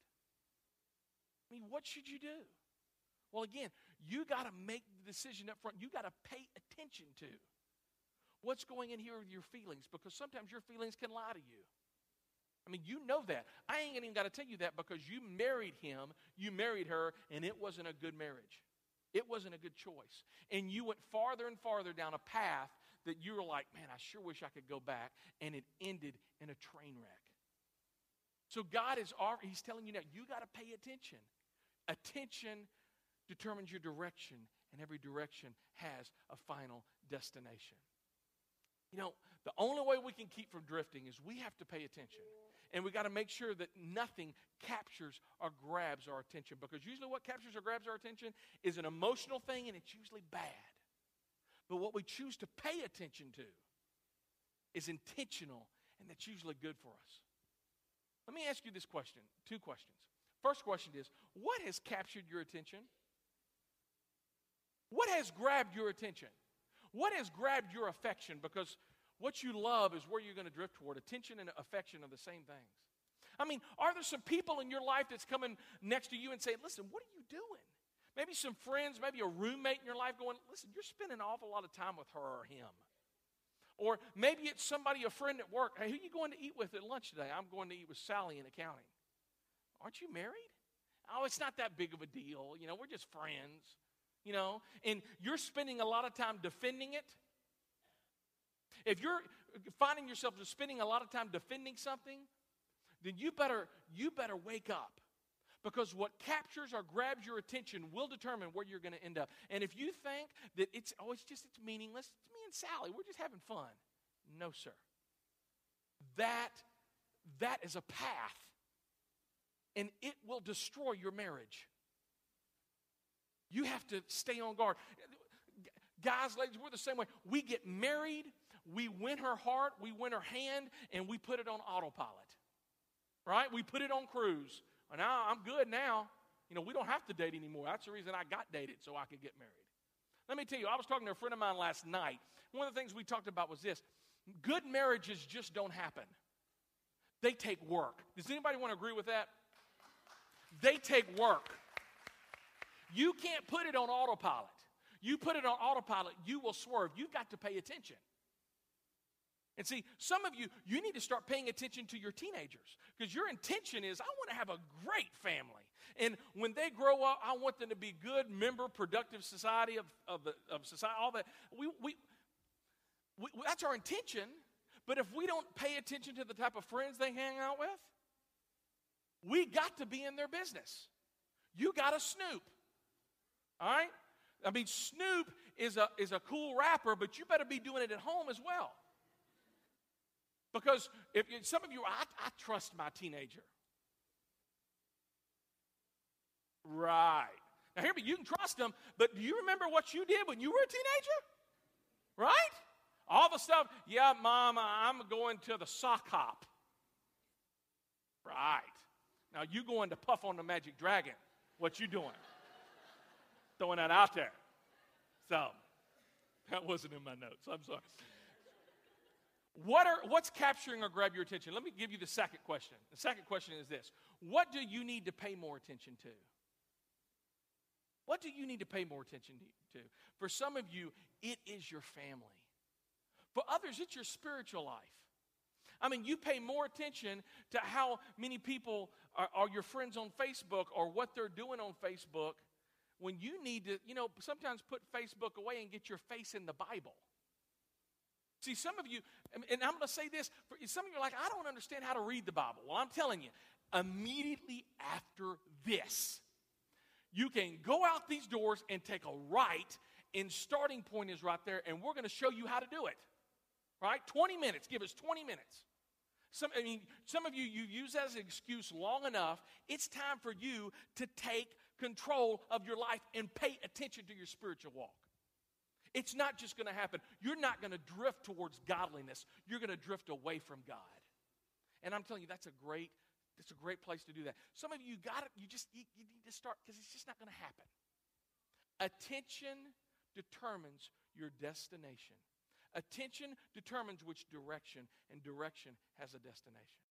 I 1.50 1.54
mean, 1.54 1.64
what 1.70 1.86
should 1.86 2.08
you 2.08 2.18
do? 2.18 2.44
Well, 3.32 3.42
again, 3.42 3.68
you 4.06 4.24
got 4.24 4.44
to 4.44 4.52
make 4.66 4.84
the 4.86 5.10
decision 5.10 5.50
up 5.50 5.58
front. 5.60 5.76
You 5.80 5.88
got 5.90 6.04
to 6.04 6.12
pay 6.30 6.46
attention 6.54 7.06
to 7.20 7.26
what's 8.42 8.64
going 8.64 8.90
in 8.90 9.00
here 9.00 9.18
with 9.18 9.30
your 9.30 9.42
feelings 9.42 9.88
because 9.90 10.14
sometimes 10.14 10.52
your 10.52 10.60
feelings 10.60 10.94
can 10.94 11.10
lie 11.10 11.32
to 11.32 11.40
you. 11.40 11.62
I 12.66 12.70
mean, 12.70 12.80
you 12.84 13.04
know 13.06 13.22
that. 13.26 13.44
I 13.68 13.80
ain't 13.80 13.96
even 13.96 14.14
got 14.14 14.24
to 14.24 14.30
tell 14.30 14.46
you 14.46 14.56
that 14.58 14.76
because 14.76 14.98
you 15.08 15.20
married 15.36 15.74
him, 15.82 16.14
you 16.36 16.50
married 16.50 16.86
her, 16.86 17.12
and 17.30 17.44
it 17.44 17.60
wasn't 17.60 17.88
a 17.88 17.92
good 17.92 18.16
marriage. 18.16 18.62
It 19.12 19.28
wasn't 19.28 19.54
a 19.54 19.58
good 19.58 19.76
choice. 19.76 20.24
And 20.50 20.70
you 20.70 20.84
went 20.84 20.98
farther 21.12 21.46
and 21.46 21.58
farther 21.60 21.92
down 21.92 22.14
a 22.14 22.18
path 22.18 22.70
that 23.06 23.16
you 23.20 23.34
were 23.34 23.42
like, 23.42 23.66
man, 23.74 23.88
I 23.92 23.98
sure 23.98 24.20
wish 24.20 24.42
I 24.42 24.48
could 24.48 24.68
go 24.68 24.80
back. 24.80 25.12
And 25.40 25.54
it 25.54 25.64
ended 25.80 26.14
in 26.40 26.50
a 26.50 26.54
train 26.54 26.96
wreck. 27.00 27.24
So 28.48 28.62
God 28.62 28.98
is 28.98 29.12
He's 29.42 29.62
telling 29.62 29.86
you 29.86 29.92
now, 29.92 30.06
you 30.12 30.26
got 30.28 30.40
to 30.40 30.48
pay 30.58 30.72
attention. 30.72 31.18
Attention 31.88 32.68
determines 33.28 33.70
your 33.70 33.80
direction, 33.80 34.36
and 34.72 34.80
every 34.80 34.98
direction 34.98 35.50
has 35.76 36.10
a 36.30 36.36
final 36.46 36.84
destination. 37.10 37.76
You 38.92 38.98
know, 38.98 39.12
the 39.44 39.52
only 39.58 39.82
way 39.82 39.96
we 40.02 40.12
can 40.12 40.26
keep 40.26 40.50
from 40.50 40.62
drifting 40.62 41.06
is 41.08 41.14
we 41.24 41.40
have 41.40 41.56
to 41.56 41.64
pay 41.64 41.84
attention. 41.84 42.20
And 42.72 42.82
we 42.82 42.90
got 42.90 43.04
to 43.04 43.10
make 43.10 43.30
sure 43.30 43.54
that 43.54 43.68
nothing 43.78 44.34
captures 44.66 45.20
or 45.40 45.50
grabs 45.62 46.08
our 46.08 46.18
attention 46.18 46.56
because 46.60 46.84
usually 46.84 47.08
what 47.08 47.22
captures 47.22 47.54
or 47.54 47.60
grabs 47.60 47.86
our 47.86 47.94
attention 47.94 48.34
is 48.62 48.78
an 48.78 48.84
emotional 48.84 49.40
thing 49.46 49.68
and 49.68 49.76
it's 49.76 49.94
usually 49.94 50.22
bad. 50.32 50.73
But 51.74 51.80
what 51.80 51.92
we 51.92 52.04
choose 52.04 52.36
to 52.36 52.46
pay 52.46 52.84
attention 52.84 53.32
to 53.34 53.42
is 54.74 54.86
intentional 54.86 55.66
and 55.98 56.08
that's 56.08 56.24
usually 56.28 56.54
good 56.62 56.76
for 56.80 56.90
us. 56.90 57.20
Let 58.28 58.34
me 58.36 58.42
ask 58.48 58.64
you 58.64 58.70
this 58.70 58.86
question 58.86 59.22
two 59.44 59.58
questions. 59.58 59.90
First 60.40 60.62
question 60.62 60.92
is 60.96 61.10
what 61.32 61.60
has 61.62 61.80
captured 61.80 62.24
your 62.30 62.40
attention? 62.40 62.78
What 64.90 65.08
has 65.08 65.32
grabbed 65.32 65.74
your 65.74 65.88
attention? 65.88 66.28
What 66.92 67.12
has 67.12 67.28
grabbed 67.28 67.74
your 67.74 67.88
affection? 67.88 68.38
Because 68.40 68.76
what 69.18 69.42
you 69.42 69.58
love 69.58 69.96
is 69.96 70.02
where 70.08 70.22
you're 70.22 70.36
going 70.36 70.46
to 70.46 70.54
drift 70.54 70.76
toward. 70.76 70.96
Attention 70.96 71.40
and 71.40 71.50
affection 71.58 72.04
are 72.04 72.08
the 72.08 72.16
same 72.16 72.46
things. 72.46 72.70
I 73.40 73.44
mean, 73.44 73.60
are 73.80 73.92
there 73.92 74.04
some 74.04 74.20
people 74.20 74.60
in 74.60 74.70
your 74.70 74.80
life 74.80 75.06
that's 75.10 75.24
coming 75.24 75.56
next 75.82 76.10
to 76.10 76.16
you 76.16 76.30
and 76.30 76.40
saying, 76.40 76.58
listen, 76.62 76.84
what 76.92 77.02
are 77.02 77.16
you 77.16 77.24
doing? 77.28 77.53
Maybe 78.16 78.34
some 78.34 78.54
friends, 78.54 78.98
maybe 79.00 79.20
a 79.20 79.26
roommate 79.26 79.78
in 79.80 79.86
your 79.86 79.96
life 79.96 80.18
going, 80.18 80.36
listen, 80.50 80.70
you're 80.74 80.84
spending 80.84 81.18
an 81.18 81.20
awful 81.20 81.50
lot 81.50 81.64
of 81.64 81.72
time 81.72 81.96
with 81.98 82.08
her 82.14 82.20
or 82.20 82.44
him. 82.48 82.70
Or 83.76 83.98
maybe 84.14 84.42
it's 84.44 84.62
somebody, 84.62 85.02
a 85.04 85.10
friend 85.10 85.40
at 85.40 85.52
work. 85.52 85.72
Hey, 85.78 85.88
who 85.88 85.94
are 85.94 86.04
you 86.04 86.10
going 86.12 86.30
to 86.30 86.40
eat 86.40 86.54
with 86.56 86.74
at 86.74 86.84
lunch 86.84 87.10
today? 87.10 87.26
I'm 87.26 87.46
going 87.50 87.68
to 87.70 87.74
eat 87.74 87.88
with 87.88 87.98
Sally 87.98 88.38
in 88.38 88.46
accounting. 88.46 88.86
Aren't 89.80 90.00
you 90.00 90.12
married? 90.12 90.52
Oh, 91.10 91.24
it's 91.24 91.40
not 91.40 91.56
that 91.58 91.76
big 91.76 91.92
of 91.92 92.00
a 92.00 92.06
deal. 92.06 92.54
You 92.58 92.68
know, 92.68 92.76
we're 92.78 92.86
just 92.86 93.06
friends 93.10 93.76
you 94.24 94.32
know, 94.32 94.62
and 94.84 95.02
you're 95.20 95.36
spending 95.36 95.80
a 95.80 95.84
lot 95.84 96.04
of 96.06 96.14
time 96.14 96.38
defending 96.42 96.94
it, 96.94 97.04
if 98.86 99.00
you're 99.00 99.20
finding 99.78 100.08
yourself 100.08 100.34
spending 100.44 100.80
a 100.80 100.86
lot 100.86 101.02
of 101.02 101.10
time 101.10 101.28
defending 101.32 101.76
something, 101.76 102.20
then 103.02 103.14
you 103.16 103.30
better, 103.30 103.68
you 103.94 104.10
better 104.10 104.36
wake 104.36 104.70
up. 104.70 105.00
Because 105.64 105.94
what 105.94 106.12
captures 106.18 106.74
or 106.74 106.82
grabs 106.82 107.26
your 107.26 107.38
attention 107.38 107.84
will 107.90 108.06
determine 108.06 108.48
where 108.52 108.66
you're 108.68 108.80
going 108.80 108.92
to 108.92 109.02
end 109.02 109.16
up. 109.16 109.30
And 109.50 109.64
if 109.64 109.76
you 109.76 109.86
think 109.86 110.28
that 110.56 110.68
it's, 110.74 110.92
oh, 111.00 111.12
it's 111.12 111.24
just, 111.24 111.46
it's 111.46 111.58
meaningless, 111.64 112.10
it's 112.14 112.30
me 112.30 112.40
and 112.44 112.54
Sally, 112.54 112.90
we're 112.94 113.02
just 113.02 113.18
having 113.18 113.40
fun. 113.48 113.70
No, 114.38 114.50
sir. 114.52 114.72
That, 116.16 116.50
that 117.40 117.58
is 117.62 117.76
a 117.76 117.82
path, 117.82 118.38
and 119.74 119.88
it 120.02 120.14
will 120.26 120.40
destroy 120.40 120.92
your 120.92 121.12
marriage. 121.12 121.66
You 123.50 123.64
have 123.64 123.86
to 123.88 124.02
stay 124.08 124.40
on 124.40 124.54
guard. 124.56 124.76
Guys, 126.02 126.36
ladies, 126.38 126.56
we're 126.62 126.70
the 126.70 126.78
same 126.78 126.96
way. 126.96 127.06
We 127.28 127.40
get 127.40 127.66
married, 127.66 128.24
we 128.72 128.88
win 128.88 129.18
her 129.18 129.36
heart, 129.36 129.72
we 129.80 129.92
win 129.92 130.12
her 130.12 130.20
hand, 130.20 130.68
and 130.92 131.08
we 131.08 131.16
put 131.16 131.40
it 131.40 131.48
on 131.48 131.60
autopilot. 131.60 132.10
Right? 133.26 133.50
We 133.50 133.62
put 133.62 133.80
it 133.80 133.90
on 133.90 134.06
cruise. 134.12 134.62
Now 134.96 135.24
I'm 135.28 135.38
good 135.44 135.68
now. 135.68 136.08
You 136.48 136.56
know, 136.56 136.60
we 136.60 136.72
don't 136.72 136.86
have 136.86 137.04
to 137.06 137.14
date 137.14 137.34
anymore. 137.34 137.64
That's 137.66 137.86
the 137.86 137.92
reason 137.92 138.12
I 138.14 138.22
got 138.30 138.46
dated, 138.52 138.76
so 138.80 138.96
I 138.96 139.04
could 139.06 139.22
get 139.22 139.32
married. 139.38 139.52
Let 140.28 140.38
me 140.38 140.44
tell 140.44 140.58
you, 140.58 140.66
I 140.66 140.76
was 140.76 140.86
talking 140.86 141.06
to 141.06 141.12
a 141.12 141.14
friend 141.14 141.32
of 141.32 141.38
mine 141.38 141.56
last 141.56 141.86
night. 141.86 142.18
One 142.52 142.68
of 142.68 142.74
the 142.74 142.80
things 142.80 142.94
we 142.94 143.02
talked 143.04 143.28
about 143.28 143.50
was 143.50 143.60
this 143.60 143.82
good 144.42 144.64
marriages 144.64 145.18
just 145.26 145.52
don't 145.54 145.72
happen, 145.72 146.04
they 147.22 147.32
take 147.32 147.62
work. 147.68 148.02
Does 148.16 148.30
anybody 148.30 148.56
want 148.56 148.72
to 148.72 148.76
agree 148.76 148.92
with 148.92 149.06
that? 149.06 149.28
They 150.60 150.76
take 150.76 151.18
work. 151.18 151.48
You 152.92 153.12
can't 153.12 153.44
put 153.48 153.66
it 153.66 153.74
on 153.74 153.88
autopilot. 153.88 154.50
You 155.02 155.18
put 155.18 155.36
it 155.36 155.44
on 155.44 155.52
autopilot, 155.52 156.14
you 156.24 156.40
will 156.40 156.52
swerve. 156.52 156.90
You've 156.96 157.12
got 157.12 157.28
to 157.30 157.36
pay 157.36 157.58
attention. 157.58 157.96
And 159.56 159.66
see, 159.66 159.84
some 159.98 160.24
of 160.24 160.34
you, 160.34 160.48
you 160.66 160.82
need 160.82 160.94
to 160.94 161.00
start 161.00 161.26
paying 161.26 161.48
attention 161.48 161.86
to 161.86 161.98
your 161.98 162.12
teenagers 162.12 162.76
because 162.98 163.14
your 163.14 163.28
intention 163.28 163.84
is, 163.84 164.00
I 164.00 164.04
want 164.18 164.30
to 164.30 164.36
have 164.36 164.48
a 164.48 164.58
great 164.84 165.14
family. 165.22 165.62
And 165.98 166.16
when 166.34 166.54
they 166.54 166.70
grow 166.70 167.04
up, 167.04 167.20
I 167.24 167.36
want 167.36 167.58
them 167.58 167.68
to 167.68 167.76
be 167.76 167.94
good, 168.02 168.28
member, 168.28 168.66
productive 168.66 169.22
society 169.22 169.76
of, 169.76 169.84
of, 170.08 170.24
the, 170.24 170.34
of 170.52 170.66
society, 170.66 170.94
all 171.00 171.12
that. 171.12 171.26
We, 171.56 171.68
we, 171.80 171.96
we, 173.16 173.28
that's 173.46 173.62
our 173.62 173.74
intention. 173.74 174.24
But 174.86 174.98
if 174.98 175.06
we 175.16 175.26
don't 175.26 175.46
pay 175.54 175.76
attention 175.76 176.16
to 176.16 176.24
the 176.24 176.34
type 176.34 176.56
of 176.56 176.64
friends 176.64 176.98
they 176.98 177.12
hang 177.12 177.38
out 177.38 177.58
with, 177.58 177.68
we 179.26 179.46
got 179.46 179.78
to 179.78 179.86
be 179.86 180.04
in 180.04 180.16
their 180.16 180.28
business. 180.28 180.88
You 181.56 181.72
got 181.74 181.92
to 181.92 182.00
snoop. 182.00 182.42
All 183.60 183.70
right? 183.70 183.88
I 184.44 184.50
mean, 184.50 184.66
Snoop 184.66 185.30
is 185.56 185.76
a, 185.76 185.88
is 185.98 186.12
a 186.12 186.20
cool 186.20 186.56
rapper, 186.56 186.96
but 186.96 187.18
you 187.18 187.24
better 187.24 187.44
be 187.44 187.58
doing 187.58 187.82
it 187.82 187.92
at 187.92 187.98
home 187.98 188.28
as 188.28 188.40
well. 188.44 188.72
Because 190.54 190.88
if 191.12 191.26
some 191.42 191.64
of 191.64 191.72
you, 191.72 191.82
I, 191.82 192.04
I 192.24 192.28
trust 192.38 192.72
my 192.78 192.88
teenager. 192.94 193.42
Right. 196.64 197.26
Now, 197.76 197.82
hear 197.82 197.92
me, 197.94 198.02
you 198.04 198.14
can 198.16 198.24
trust 198.24 198.56
them, 198.56 198.72
but 198.96 199.16
do 199.16 199.20
you 199.20 199.36
remember 199.40 199.64
what 199.68 199.92
you 199.92 200.06
did 200.06 200.26
when 200.26 200.40
you 200.40 200.50
were 200.50 200.62
a 200.64 200.68
teenager? 200.68 201.18
Right? 202.16 202.54
All 203.08 203.28
the 203.28 203.38
stuff, 203.38 203.66
yeah, 203.88 204.12
mom, 204.22 204.56
I'm 204.58 205.02
going 205.10 205.38
to 205.48 205.56
the 205.58 205.66
sock 205.66 206.08
hop. 206.08 206.46
Right. 208.24 208.60
Now, 209.34 209.42
you 209.50 209.64
going 209.64 209.90
to 209.90 209.96
puff 209.96 210.20
on 210.22 210.36
the 210.36 210.44
magic 210.44 210.78
dragon. 210.78 211.12
What 211.58 211.80
you 211.80 211.88
doing? 211.88 212.06
Throwing 213.58 213.76
that 213.78 213.90
out 213.90 214.14
there. 214.14 214.32
So, 215.28 215.48
that 216.50 216.64
wasn't 216.64 216.92
in 216.92 217.02
my 217.04 217.14
notes. 217.14 217.48
I'm 217.50 217.62
sorry. 217.64 217.80
What 219.54 219.86
are, 219.86 219.98
what's 220.08 220.30
capturing 220.30 220.82
or 220.82 220.88
grab 220.88 221.14
your 221.14 221.22
attention? 221.22 221.54
Let 221.54 221.62
me 221.62 221.72
give 221.76 221.92
you 221.92 221.98
the 221.98 222.08
second 222.08 222.40
question. 222.44 222.76
The 222.90 222.98
second 222.98 223.24
question 223.26 223.54
is 223.60 223.68
this 223.68 223.92
What 224.20 224.50
do 224.52 224.58
you 224.60 224.84
need 224.84 225.06
to 225.06 225.12
pay 225.12 225.34
more 225.34 225.56
attention 225.56 225.96
to? 226.02 226.08
What 228.06 228.20
do 228.20 228.28
you 228.28 228.46
need 228.46 228.60
to 228.60 228.66
pay 228.66 228.84
more 228.84 229.02
attention 229.02 229.36
to? 229.72 229.78
For 230.18 230.28
some 230.28 230.56
of 230.56 230.64
you, 230.70 230.92
it 231.22 231.38
is 231.46 231.70
your 231.70 231.80
family. 231.80 232.36
For 233.32 233.42
others, 233.48 233.78
it's 233.80 233.94
your 233.94 234.04
spiritual 234.04 234.64
life. 234.64 234.76
I 235.80 235.88
mean, 235.88 236.04
you 236.04 236.16
pay 236.16 236.38
more 236.38 236.64
attention 236.64 237.22
to 237.50 237.58
how 237.58 237.98
many 238.18 238.38
people 238.38 238.90
are, 239.16 239.28
are 239.34 239.48
your 239.48 239.62
friends 239.62 239.96
on 239.96 240.10
Facebook 240.20 240.66
or 240.74 240.90
what 240.90 241.10
they're 241.14 241.28
doing 241.28 241.60
on 241.60 241.74
Facebook 241.82 242.34
when 243.00 243.16
you 243.20 243.42
need 243.42 243.66
to, 243.66 243.78
you 243.84 243.94
know, 243.94 244.08
sometimes 244.20 244.62
put 244.68 244.80
Facebook 244.94 245.36
away 245.36 245.60
and 245.60 245.70
get 245.70 245.88
your 245.88 245.98
face 245.98 246.34
in 246.34 246.46
the 246.46 246.52
Bible. 246.52 246.94
See, 248.44 248.54
some 248.54 248.78
of 248.78 248.86
you, 248.86 249.00
and 249.34 249.62
I'm 249.62 249.70
going 249.70 249.80
to 249.80 249.88
say 249.88 250.08
this, 250.08 250.30
for 250.48 250.58
some 250.66 250.84
of 250.84 250.92
you 250.92 250.98
are 250.98 251.00
like, 251.00 251.14
I 251.14 251.30
don't 251.30 251.46
understand 251.46 251.82
how 251.82 251.94
to 251.94 252.00
read 252.00 252.26
the 252.26 252.32
Bible. 252.32 252.60
Well, 252.68 252.76
I'm 252.76 252.90
telling 252.94 253.22
you, 253.22 253.30
immediately 253.72 254.66
after 254.94 255.38
this, 255.64 256.20
you 257.10 257.30
can 257.30 257.56
go 257.66 257.86
out 257.86 258.06
these 258.06 258.26
doors 258.26 258.62
and 258.68 258.84
take 258.84 259.06
a 259.06 259.14
right, 259.30 259.78
and 260.14 260.30
starting 260.30 260.82
point 260.82 261.10
is 261.10 261.22
right 261.22 261.38
there, 261.46 261.62
and 261.66 261.80
we're 261.80 261.94
going 261.94 262.04
to 262.04 262.10
show 262.10 262.30
you 262.30 262.46
how 262.46 262.58
to 262.58 262.66
do 262.70 262.86
it. 262.86 262.96
Right? 263.80 264.00
20 264.06 264.36
minutes. 264.36 264.66
Give 264.66 264.82
us 264.82 264.92
20 264.92 265.24
minutes. 265.24 265.64
Some, 266.30 266.50
I 266.58 266.62
mean, 266.62 266.80
some 267.06 267.24
of 267.24 267.34
you, 267.34 267.44
you 267.44 267.62
use 267.62 267.92
that 267.92 268.06
as 268.06 268.14
an 268.14 268.20
excuse 268.20 268.72
long 268.74 269.06
enough. 269.06 269.42
It's 269.68 269.88
time 269.88 270.18
for 270.22 270.34
you 270.38 270.70
to 270.96 271.06
take 271.16 271.48
control 271.78 272.42
of 272.50 272.66
your 272.66 272.76
life 272.76 273.00
and 273.14 273.32
pay 273.34 273.58
attention 273.64 274.04
to 274.08 274.14
your 274.14 274.26
spiritual 274.26 274.72
walk. 274.74 274.90
It's 275.94 276.14
not 276.14 276.36
just 276.36 276.56
going 276.56 276.66
to 276.66 276.74
happen. 276.74 277.00
You're 277.22 277.38
not 277.38 277.60
going 277.60 277.70
to 277.70 277.78
drift 277.96 278.24
towards 278.24 278.58
godliness. 278.66 279.26
You're 279.46 279.60
going 279.60 279.70
to 279.70 279.78
drift 279.78 280.08
away 280.10 280.40
from 280.40 280.60
God. 280.66 280.98
And 281.82 281.94
I'm 281.94 282.02
telling 282.02 282.22
you, 282.22 282.28
that's 282.28 282.46
a 282.46 282.56
great, 282.64 282.90
that's 283.38 283.52
a 283.52 283.60
great 283.62 283.80
place 283.82 284.02
to 284.04 284.12
do 284.12 284.24
that. 284.24 284.34
Some 284.54 284.72
of 284.72 284.82
you 284.82 284.96
got 284.98 285.22
it. 285.22 285.30
You 285.36 285.46
just 285.46 285.68
you, 285.72 285.84
you 285.94 286.04
need 286.12 286.26
to 286.26 286.32
start 286.32 286.56
because 286.64 286.80
it's 286.80 286.92
just 286.92 287.06
not 287.06 287.18
going 287.18 287.30
to 287.30 287.40
happen. 287.40 287.66
Attention 288.80 289.72
determines 290.14 290.90
your 291.14 291.30
destination. 291.40 292.18
Attention 292.74 293.38
determines 293.54 294.02
which 294.02 294.26
direction, 294.28 294.90
and 295.12 295.22
direction 295.22 295.78
has 296.00 296.10
a 296.14 296.18
destination. 296.18 296.83